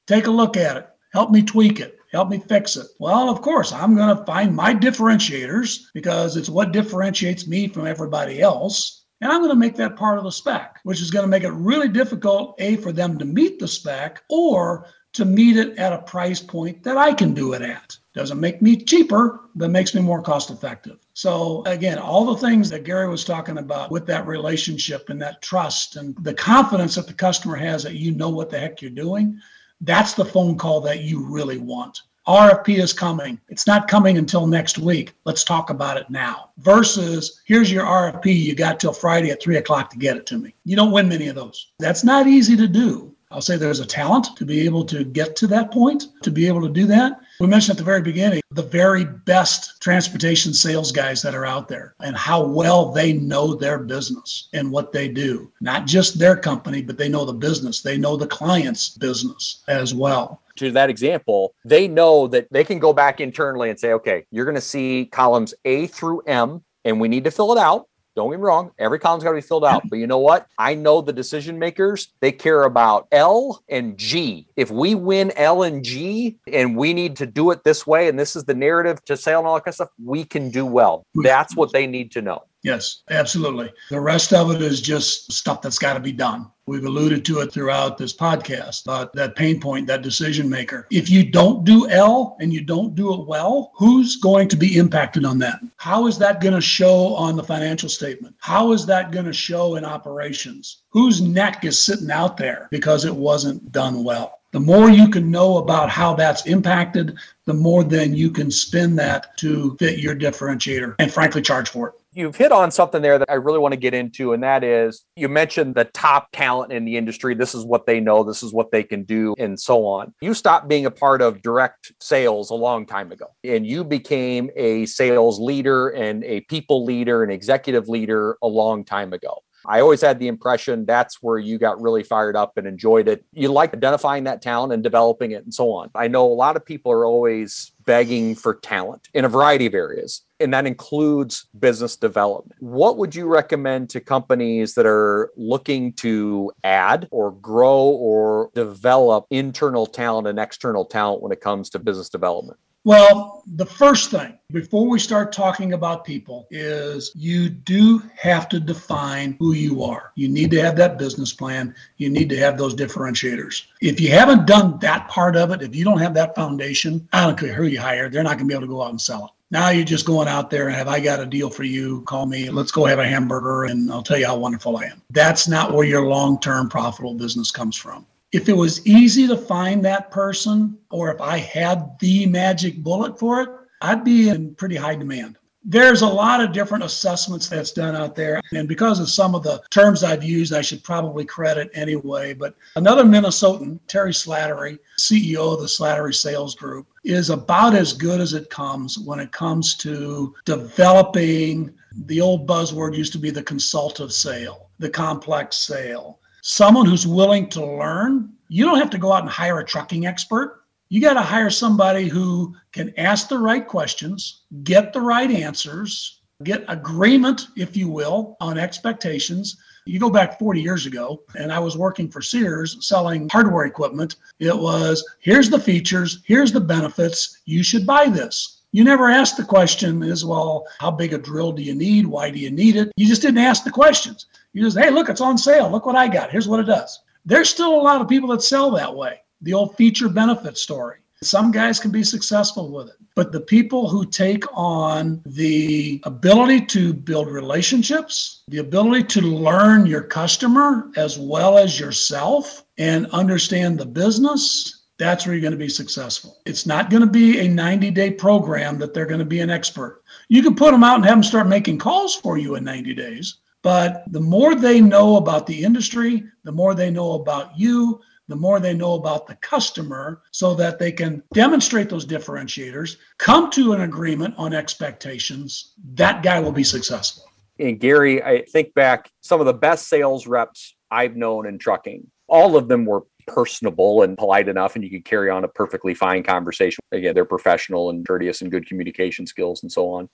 Take 0.08 0.28
a 0.28 0.32
look 0.32 0.58
at 0.58 0.76
it. 0.76 0.90
Help 1.14 1.32
me 1.32 1.42
tweak 1.42 1.80
it. 1.80 1.98
Help 2.12 2.30
me 2.30 2.40
fix 2.40 2.76
it. 2.76 2.88
Well, 3.00 3.30
of 3.30 3.42
course, 3.42 3.72
I'm 3.72 3.96
going 3.96 4.16
to 4.16 4.26
find 4.26 4.54
my 4.54 4.74
differentiators 4.74 5.84
because 5.94 6.36
it's 6.36 6.50
what 6.50 6.74
differentiates 6.74 7.48
me 7.48 7.68
from 7.70 7.88
everybody 7.88 8.42
else. 8.42 9.06
And 9.22 9.32
I'm 9.32 9.40
going 9.40 9.52
to 9.52 9.56
make 9.56 9.76
that 9.78 9.96
part 9.96 10.18
of 10.18 10.24
the 10.26 10.32
spec, 10.32 10.80
which 10.84 11.02
is 11.02 11.12
going 11.12 11.24
to 11.24 11.30
make 11.30 11.44
it 11.44 11.52
really 11.52 11.88
difficult, 11.88 12.56
A, 12.60 12.76
for 12.78 12.92
them 12.92 13.18
to 13.20 13.26
meet 13.26 13.60
the 13.60 13.68
spec 13.68 14.24
or 14.30 14.88
to 15.14 15.26
meet 15.26 15.58
it 15.58 15.78
at 15.78 15.94
a 15.94 16.00
price 16.00 16.40
point 16.40 16.84
that 16.84 16.98
I 16.98 17.14
can 17.14 17.34
do 17.34 17.54
it 17.54 17.62
at. 17.62 17.98
Doesn't 18.14 18.40
make 18.40 18.62
me 18.62 18.76
cheaper, 18.76 19.42
but 19.56 19.70
makes 19.70 19.94
me 19.94 20.02
more 20.02 20.22
cost 20.22 20.50
effective. 20.50 21.00
So, 21.14 21.64
again, 21.66 21.98
all 21.98 22.26
the 22.26 22.46
things 22.46 22.70
that 22.70 22.84
Gary 22.84 23.08
was 23.08 23.24
talking 23.24 23.58
about 23.58 23.92
with 23.92 24.06
that 24.08 24.28
relationship 24.28 25.10
and 25.10 25.22
that 25.22 25.42
trust 25.42 25.96
and 25.96 26.16
the 26.24 26.34
confidence 26.34 26.96
that 26.96 27.08
the 27.08 27.14
customer 27.14 27.56
has 27.56 27.84
that 27.84 27.96
you 27.96 28.12
know 28.12 28.30
what 28.30 28.50
the 28.50 28.60
heck 28.60 28.82
you're 28.82 28.92
doing, 28.92 29.40
that's 29.82 30.14
the 30.14 30.26
phone 30.26 30.58
call 30.58 30.82
that 30.82 31.02
you 31.02 31.26
really 31.26 31.58
want. 31.58 32.02
RFP 32.28 32.78
is 32.78 32.94
coming. 32.94 33.40
It's 33.50 33.66
not 33.66 33.88
coming 33.88 34.20
until 34.20 34.46
next 34.46 34.78
week. 34.78 35.14
Let's 35.26 35.44
talk 35.44 35.72
about 35.72 35.98
it 35.98 36.10
now. 36.10 36.52
Versus, 36.60 37.42
here's 37.46 37.72
your 37.72 37.84
RFP. 37.84 38.26
You 38.26 38.54
got 38.54 38.80
till 38.80 38.94
Friday 38.94 39.32
at 39.32 39.42
three 39.42 39.58
o'clock 39.58 39.90
to 39.90 39.98
get 39.98 40.18
it 40.18 40.28
to 40.28 40.38
me. 40.38 40.54
You 40.64 40.76
don't 40.76 40.92
win 40.92 41.10
many 41.10 41.28
of 41.28 41.36
those. 41.36 41.72
That's 41.80 42.04
not 42.04 42.28
easy 42.28 42.56
to 42.58 42.68
do. 42.68 43.16
I'll 43.32 43.42
say 43.42 43.58
there's 43.58 43.80
a 43.80 43.86
talent 43.86 44.36
to 44.36 44.46
be 44.46 44.62
able 44.62 44.86
to 44.86 45.04
get 45.04 45.36
to 45.38 45.48
that 45.48 45.72
point, 45.72 46.06
to 46.24 46.32
be 46.32 46.48
able 46.48 46.62
to 46.62 46.70
do 46.70 46.86
that. 46.88 47.20
We 47.40 47.48
mentioned 47.48 47.72
at 47.72 47.78
the 47.78 47.84
very 47.84 48.02
beginning 48.02 48.42
the 48.52 48.62
very 48.62 49.06
best 49.06 49.82
transportation 49.82 50.54
sales 50.54 50.92
guys 50.92 51.22
that 51.22 51.34
are 51.34 51.46
out 51.46 51.70
there 51.70 51.96
and 52.02 52.16
how 52.16 52.44
well 52.44 52.92
they 52.92 53.14
know 53.14 53.56
their 53.56 53.80
business 53.80 54.50
and 54.54 54.72
what 54.72 54.92
they 54.92 55.08
do. 55.08 55.52
Not 55.62 55.88
just 55.88 56.20
their 56.20 56.36
company, 56.36 56.82
but 56.82 56.98
they 56.98 57.08
know 57.08 57.24
the 57.24 57.34
business, 57.34 57.82
they 57.82 57.98
know 57.98 58.18
the 58.18 58.28
client's 58.28 58.90
business 58.90 59.64
as 59.68 59.94
well 59.96 60.42
to 60.58 60.72
that 60.72 60.90
example, 60.90 61.56
they 61.66 61.88
know 61.88 62.28
that 62.28 62.48
they 62.52 62.64
can 62.64 62.78
go 62.78 62.94
back 62.94 63.20
internally 63.20 63.70
and 63.70 63.80
say, 63.80 63.94
okay, 63.94 64.26
you're 64.32 64.46
going 64.46 64.56
to 64.56 64.62
see 64.62 65.10
columns 65.12 65.54
A 65.66 65.88
through 65.88 66.22
M, 66.28 66.64
and 66.86 67.00
we 67.00 67.08
need 67.08 67.24
to 67.24 67.32
fill 67.32 67.52
it 67.52 67.58
out. 67.58 67.88
Don't 68.16 68.30
get 68.30 68.40
me 68.40 68.44
wrong, 68.44 68.72
every 68.78 69.00
column's 69.00 69.24
got 69.24 69.32
to 69.32 69.36
be 69.36 69.42
filled 69.42 69.66
out. 69.66 69.84
But 69.92 70.00
you 70.00 70.08
know 70.08 70.20
what? 70.20 70.48
I 70.58 70.76
know 70.76 71.02
the 71.02 71.12
decision 71.12 71.60
makers, 71.60 72.14
they 72.22 72.32
care 72.32 72.64
about 72.64 73.08
L 73.12 73.62
and 73.68 73.98
G. 73.98 74.48
If 74.56 74.72
we 74.72 74.96
win 74.96 75.32
L 75.36 75.64
and 75.64 75.84
G 75.84 76.38
and 76.52 76.78
we 76.78 76.94
need 76.94 77.18
to 77.18 77.26
do 77.26 77.52
it 77.52 77.64
this 77.64 77.86
way, 77.86 78.08
and 78.08 78.18
this 78.18 78.36
is 78.36 78.46
the 78.46 78.54
narrative 78.54 79.04
to 79.06 79.18
sale 79.18 79.40
and 79.40 79.48
all 79.48 79.56
that 79.56 79.66
kind 79.66 79.72
of 79.72 79.76
stuff, 79.76 79.90
we 80.04 80.24
can 80.24 80.50
do 80.50 80.66
well. 80.66 81.06
That's 81.16 81.56
what 81.56 81.74
they 81.74 81.88
need 81.88 82.12
to 82.12 82.22
know. 82.22 82.44
Yes, 82.64 83.02
absolutely. 83.10 83.72
The 83.90 84.00
rest 84.00 84.34
of 84.34 84.52
it 84.52 84.62
is 84.62 84.82
just 84.82 85.32
stuff 85.32 85.62
that's 85.62 85.80
got 85.80 85.96
to 85.96 86.00
be 86.00 86.12
done. 86.12 86.52
We've 86.72 86.86
alluded 86.86 87.26
to 87.26 87.42
it 87.42 87.52
throughout 87.52 87.98
this 87.98 88.14
podcast 88.14 88.86
about 88.86 89.12
that 89.12 89.36
pain 89.36 89.60
point, 89.60 89.88
that 89.88 90.04
decision 90.04 90.50
maker. 90.50 90.88
If 90.90 91.10
you 91.10 91.30
don't 91.30 91.66
do 91.66 91.90
L 91.90 92.38
and 92.40 92.54
you 92.54 92.62
don't 92.62 92.96
do 92.96 93.14
it 93.14 93.28
well, 93.28 93.74
who's 93.76 94.16
going 94.16 94.48
to 94.48 94.56
be 94.56 94.78
impacted 94.78 95.26
on 95.26 95.38
that? 95.40 95.60
How 95.76 96.08
is 96.08 96.18
that 96.20 96.40
going 96.40 96.54
to 96.54 96.62
show 96.62 97.14
on 97.16 97.36
the 97.36 97.44
financial 97.44 97.90
statement? 97.90 98.38
How 98.40 98.72
is 98.72 98.86
that 98.86 99.12
going 99.12 99.26
to 99.26 99.34
show 99.34 99.76
in 99.76 99.84
operations? 99.84 100.84
Whose 100.92 101.20
neck 101.20 101.66
is 101.66 101.78
sitting 101.78 102.10
out 102.10 102.38
there 102.38 102.70
because 102.72 103.04
it 103.04 103.14
wasn't 103.14 103.74
done 103.74 104.06
well? 104.06 104.40
The 104.52 104.62
more 104.62 104.90
you 104.90 105.10
can 105.10 105.30
know 105.30 105.58
about 105.58 105.90
how 105.90 106.14
that's 106.14 106.46
impacted, 106.46 107.18
the 107.44 107.54
more 107.54 107.84
then 107.84 108.16
you 108.16 108.32
can 108.32 108.50
spin 108.50 108.96
that 108.96 109.38
to 109.40 109.76
fit 109.78 110.00
your 110.00 110.16
differentiator 110.16 110.96
and 111.00 111.12
frankly 111.12 111.42
charge 111.42 111.68
for 111.68 111.90
it. 111.90 111.96
You've 112.14 112.36
hit 112.36 112.52
on 112.52 112.72
something 112.72 113.02
there 113.02 113.18
that 113.18 113.30
I 113.30 113.36
really 113.36 113.60
want 113.60 113.72
to 113.72 113.80
get 113.80 113.94
into, 113.94 114.34
and 114.34 114.44
that 114.44 114.66
is 114.66 115.06
you 115.16 115.30
mentioned 115.30 115.76
the 115.76 115.86
top 115.86 116.28
talent 116.34 116.74
in 116.74 116.84
the 116.84 116.98
industry. 116.98 117.36
This 117.36 117.56
is 117.56 117.66
what 117.66 117.86
they 117.86 118.02
know, 118.02 118.24
this 118.24 118.44
is 118.44 118.54
what 118.54 118.70
they 118.72 118.84
can 118.84 119.04
do, 119.04 119.34
and 119.38 119.58
so 119.58 119.86
on. 119.86 120.14
You 120.22 120.34
stopped 120.34 120.68
being 120.68 120.86
a 120.86 120.92
part 120.92 121.22
of 121.22 121.42
direct 121.42 121.94
sales 122.02 122.50
a 122.50 122.56
long 122.56 122.86
time 122.86 123.14
ago, 123.14 123.28
and 123.46 123.66
you 123.66 123.86
became 123.86 124.50
a 124.58 124.86
sales 124.88 125.40
leader 125.40 125.88
and 125.90 126.26
a 126.26 126.42
people 126.42 126.84
leader 126.84 127.24
and 127.24 127.32
executive 127.32 127.88
leader 127.88 128.38
a 128.42 128.48
long 128.48 128.84
time 128.84 129.14
ago. 129.14 129.42
I 129.66 129.82
always 129.82 130.02
had 130.02 130.20
the 130.20 130.28
impression 130.28 130.86
that's 130.86 131.22
where 131.22 131.38
you 131.38 131.58
got 131.58 131.82
really 131.82 132.04
fired 132.04 132.36
up 132.36 132.58
and 132.58 132.68
enjoyed 132.68 133.08
it. 133.08 133.24
You 133.34 133.52
like 133.52 133.74
identifying 133.74 134.24
that 134.26 134.42
talent 134.42 134.74
and 134.74 134.84
developing 134.84 135.32
it 135.32 135.44
and 135.44 135.54
so 135.54 135.72
on. 135.72 135.90
I 135.96 136.08
know 136.08 136.26
a 136.26 136.34
lot 136.34 136.56
of 136.56 136.66
people 136.66 136.92
are 136.92 137.06
always 137.06 137.72
begging 137.86 138.36
for 138.36 138.56
talent 138.56 139.10
in 139.14 139.26
a 139.26 139.30
variety 139.30 139.66
of 139.66 139.74
areas, 139.74 140.24
and 140.40 140.54
that 140.54 140.66
includes 140.68 141.48
business 141.60 141.96
development. 141.96 142.62
What 142.62 142.98
would 142.98 143.16
you 143.16 143.26
recommend 143.26 143.90
to 143.92 144.00
companies 144.00 144.76
that 144.76 144.86
are 144.86 145.32
looking 145.36 145.94
to 145.94 146.52
add 146.64 147.08
or 147.12 147.32
grow 147.32 147.80
or 147.80 148.52
develop 148.54 149.26
internal 149.30 149.86
talent 149.86 150.28
and 150.28 150.40
external 150.40 150.86
talent 150.86 151.22
when 151.22 151.32
it 151.32 151.42
comes 151.42 151.70
to 151.72 151.80
business 151.80 152.10
development? 152.10 152.60
Well, 152.84 153.44
the 153.46 153.66
first 153.66 154.10
thing 154.10 154.40
before 154.52 154.90
we 154.90 154.98
start 154.98 155.32
talking 155.32 155.74
about 155.74 156.04
people 156.04 156.48
is 156.50 157.12
you 157.14 157.48
do 157.48 158.02
have 158.18 158.50
to 158.50 158.60
define 158.60 159.36
who 159.38 159.54
you 159.54 159.84
are. 159.84 160.12
You 160.16 160.28
need 160.28 160.50
to 160.52 160.62
have 160.62 160.76
that 160.78 160.98
business 160.98 161.32
plan. 161.32 161.76
You 161.98 162.10
need 162.10 162.28
to 162.30 162.38
have 162.38 162.58
those 162.58 162.74
differentiators. 162.74 163.66
If 163.82 164.02
you 164.02 164.10
haven't 164.10 164.48
done 164.48 164.80
that 164.80 165.08
part 165.10 165.36
of 165.36 165.52
it, 165.52 165.62
if 165.62 165.76
you 165.76 165.86
don't 165.86 166.00
have 166.00 166.16
that 166.16 166.34
foundation, 166.34 167.08
I 167.14 167.28
don't 167.28 167.40
care 167.40 167.54
who 167.54 167.66
you 167.66 167.80
hire, 167.80 168.10
they're 168.10 168.24
not 168.24 168.40
going 168.40 168.48
to 168.50 168.52
be 168.52 168.56
able 168.56 168.68
to 168.68 168.74
go 168.74 168.82
out 168.82 168.90
and 168.90 169.00
sell 169.00 169.26
it. 169.26 169.32
Now 169.52 169.70
you're 169.70 169.86
just 169.86 170.08
going 170.08 170.28
out 170.28 170.50
there 170.50 170.68
and 170.68 170.76
have 170.76 170.88
I 170.88 171.00
got 171.00 171.20
a 171.20 171.26
deal 171.28 171.52
for 171.52 171.64
you? 171.64 172.02
Call 172.04 172.26
me. 172.26 172.50
Let's 172.50 172.72
go 172.72 172.86
have 172.86 173.00
a 173.00 173.08
hamburger 173.08 173.66
and 173.66 173.92
I'll 173.92 174.02
tell 174.02 174.18
you 174.18 174.26
how 174.26 174.38
wonderful 174.38 174.78
I 174.78 174.86
am. 174.86 175.04
That's 175.12 175.48
not 175.48 175.72
where 175.72 175.86
your 175.86 176.08
long-term 176.08 176.70
profitable 176.70 177.14
business 177.14 177.52
comes 177.52 177.76
from 177.76 178.08
if 178.32 178.48
it 178.48 178.54
was 178.54 178.86
easy 178.88 179.28
to 179.28 179.36
find 179.36 179.84
that 179.84 180.10
person, 180.10 180.78
or 180.90 181.14
if 181.14 181.20
I 181.20 181.38
had 181.38 182.00
the 182.00 182.26
magic 182.28 182.78
bullet 182.78 183.20
for 183.20 183.42
it, 183.42 183.50
I'd 183.82 184.04
be 184.04 184.30
in 184.30 184.56
pretty 184.56 184.76
high 184.76 184.96
demand. 184.96 185.38
There's 185.64 186.02
a 186.02 186.08
lot 186.08 186.42
of 186.42 186.54
different 186.54 186.84
assessments 186.84 187.48
that's 187.48 187.72
done 187.72 187.96
out 187.96 188.16
there. 188.16 188.42
And 188.52 188.68
because 188.68 189.00
of 189.00 189.10
some 189.10 189.36
of 189.36 189.44
the 189.44 189.62
terms 189.70 190.04
I've 190.04 190.24
used, 190.24 190.54
I 190.54 190.62
should 190.62 190.84
probably 190.84 191.24
credit 191.24 191.70
anyway. 191.76 192.34
But 192.34 192.56
another 192.78 193.04
Minnesotan, 193.04 193.80
Terry 193.88 194.12
Slattery, 194.12 194.80
CEO 194.98 195.54
of 195.54 195.60
the 195.60 195.68
Slattery 195.68 196.16
Sales 196.16 196.56
Group, 196.56 196.88
is 197.04 197.30
about 197.30 197.76
as 197.76 197.94
good 197.94 198.22
as 198.22 198.34
it 198.34 198.50
comes 198.50 198.98
when 198.98 199.20
it 199.20 199.32
comes 199.32 199.76
to 199.76 200.34
developing 200.46 201.72
the 202.06 202.22
old 202.22 202.48
buzzword 202.48 202.98
used 202.98 203.14
to 203.14 203.20
be 203.20 203.30
the 203.30 203.44
consultative 203.44 204.14
sale, 204.14 204.70
the 204.80 204.90
complex 204.90 205.58
sale 205.58 206.21
someone 206.42 206.86
who's 206.86 207.08
willing 207.08 207.48
to 207.50 207.66
learn. 207.66 208.34
You 208.48 208.66
don't 208.66 208.80
have 208.80 208.90
to 208.92 208.98
go 208.98 209.14
out 209.14 209.24
and 209.24 209.30
hire 209.30 209.60
a 209.60 209.66
trucking 209.66 210.06
expert. 210.06 210.64
You 210.90 211.00
got 211.00 211.14
to 211.14 211.22
hire 211.22 211.50
somebody 211.50 212.10
who 212.10 212.54
can 212.74 212.94
ask 212.98 213.30
the 213.30 213.38
right 213.38 213.66
questions, 213.66 214.44
get 214.64 214.92
the 214.92 215.00
right 215.00 215.32
answers, 215.32 216.22
get 216.44 216.66
agreement, 216.68 217.48
if 217.56 217.78
you 217.78 217.88
will, 217.88 218.36
on 218.42 218.58
expectations. 218.58 219.58
You 219.86 220.00
go 220.00 220.10
back 220.10 220.38
40 220.38 220.62
years 220.62 220.86
ago, 220.86 221.24
and 221.36 221.52
I 221.52 221.60
was 221.60 221.78
working 221.78 222.10
for 222.10 222.22
Sears 222.22 222.86
selling 222.86 223.30
hardware 223.30 223.66
equipment. 223.66 224.18
It 224.40 224.56
was 224.56 225.04
here's 225.20 225.50
the 225.50 225.60
features, 225.60 226.22
here's 226.26 226.52
the 226.52 226.60
benefits, 226.60 227.40
you 227.46 227.64
should 227.64 227.86
buy 227.86 228.10
this. 228.10 228.61
You 228.74 228.86
never 228.86 229.10
asked 229.10 229.36
the 229.36 229.44
question 229.44 230.02
is, 230.02 230.24
well, 230.24 230.66
how 230.80 230.92
big 230.92 231.14
a 231.14 231.18
drill 231.18 231.52
do 231.52 231.62
you 231.62 231.76
need? 231.76 232.06
Why 232.06 232.32
do 232.32 232.40
you 232.40 232.50
need 232.50 232.78
it? 232.78 232.92
You 232.96 233.06
just 233.06 233.22
didn't 233.22 233.40
ask 233.40 233.64
the 233.64 233.72
questions. 233.72 234.28
You 234.54 234.64
just, 234.64 234.78
hey, 234.78 234.90
look, 234.90 235.10
it's 235.10 235.22
on 235.22 235.38
sale. 235.38 235.70
Look 235.70 235.86
what 235.86 235.98
I 235.98 236.08
got. 236.08 236.32
Here's 236.32 236.48
what 236.48 236.62
it 236.62 236.68
does. 236.68 237.02
There's 237.26 237.50
still 237.50 237.76
a 237.76 237.84
lot 237.84 238.02
of 238.02 238.08
people 238.08 238.30
that 238.30 238.42
sell 238.42 238.72
that 238.72 238.96
way. 238.96 239.22
The 239.42 239.54
old 239.54 239.76
feature 239.76 240.08
benefit 240.08 240.58
story. 240.58 240.98
Some 241.24 241.52
guys 241.52 241.80
can 241.80 241.92
be 241.92 242.04
successful 242.04 242.72
with 242.72 242.88
it, 242.88 242.96
but 243.14 243.32
the 243.32 243.42
people 243.42 243.88
who 243.88 244.08
take 244.08 244.44
on 244.54 245.22
the 245.26 246.02
ability 246.06 246.66
to 246.68 246.94
build 246.94 247.28
relationships, 247.28 248.42
the 248.48 248.58
ability 248.58 249.04
to 249.04 249.22
learn 249.22 249.86
your 249.86 250.02
customer 250.02 250.90
as 250.96 251.20
well 251.20 251.60
as 251.60 251.80
yourself 251.80 252.66
and 252.80 253.06
understand 253.12 253.78
the 253.78 253.86
business, 253.86 254.81
that's 254.98 255.26
where 255.26 255.34
you're 255.34 255.42
going 255.42 255.52
to 255.52 255.58
be 255.58 255.70
successful. 255.70 256.38
It's 256.46 256.66
not 256.66 256.90
going 256.90 257.02
to 257.02 257.10
be 257.10 257.40
a 257.40 257.48
90 257.48 257.92
day 257.92 258.12
program 258.12 258.78
that 258.80 258.94
they're 258.94 259.06
going 259.06 259.20
to 259.20 259.26
be 259.26 259.40
an 259.40 259.50
expert. 259.50 260.04
You 260.30 260.44
can 260.44 260.56
put 260.56 260.72
them 260.72 260.84
out 260.84 260.96
and 260.96 261.06
have 261.06 261.16
them 261.16 261.24
start 261.24 261.48
making 261.48 261.80
calls 261.80 262.16
for 262.16 262.38
you 262.38 262.56
in 262.56 262.64
90 262.64 262.94
days. 262.94 263.38
But 263.64 264.04
the 264.12 264.20
more 264.20 264.56
they 264.56 264.82
know 264.82 265.18
about 265.18 265.46
the 265.46 265.64
industry, 265.64 266.24
the 266.44 266.52
more 266.52 266.74
they 266.74 266.90
know 266.90 267.14
about 267.14 267.58
you, 267.58 268.02
the 268.28 268.36
more 268.36 268.60
they 268.60 268.74
know 268.74 268.94
about 268.94 269.28
the 269.28 269.36
customer 269.36 270.22
so 270.32 270.56
that 270.56 270.80
they 270.80 270.92
can 270.92 271.22
demonstrate 271.34 271.90
those 271.90 272.06
differentiators, 272.06 272.96
come 273.18 273.52
to 273.52 273.74
an 273.74 273.82
agreement 273.82 274.34
on 274.38 274.54
expectations, 274.54 275.74
that 275.94 276.24
guy 276.24 276.40
will 276.40 276.52
be 276.52 276.64
successful. 276.64 277.26
And 277.60 277.80
Gary, 277.80 278.24
I 278.24 278.44
think 278.46 278.74
back 278.74 279.12
some 279.22 279.40
of 279.40 279.46
the 279.46 279.54
best 279.54 279.90
sales 279.90 280.28
reps 280.28 280.76
I've 280.90 281.16
known 281.16 281.46
in 281.46 281.58
trucking, 281.58 282.08
all 282.28 282.56
of 282.56 282.68
them 282.68 282.86
were 282.86 283.04
personable 283.28 284.04
and 284.04 284.18
polite 284.18 284.48
enough 284.48 284.76
and 284.76 284.84
you 284.84 284.90
could 284.90 285.06
carry 285.06 285.30
on 285.30 285.44
a 285.44 285.48
perfectly 285.48 285.94
fine 285.94 286.24
conversation. 286.24 286.80
Again, 286.92 287.14
they're 287.14 287.26
professional 287.26 287.90
and 287.90 288.06
courteous 288.06 288.42
and 288.42 288.52
good 288.52 288.68
communication 288.68 289.26
skills 289.26 289.64
and 289.64 289.72
so 289.72 289.90
on. 289.92 290.10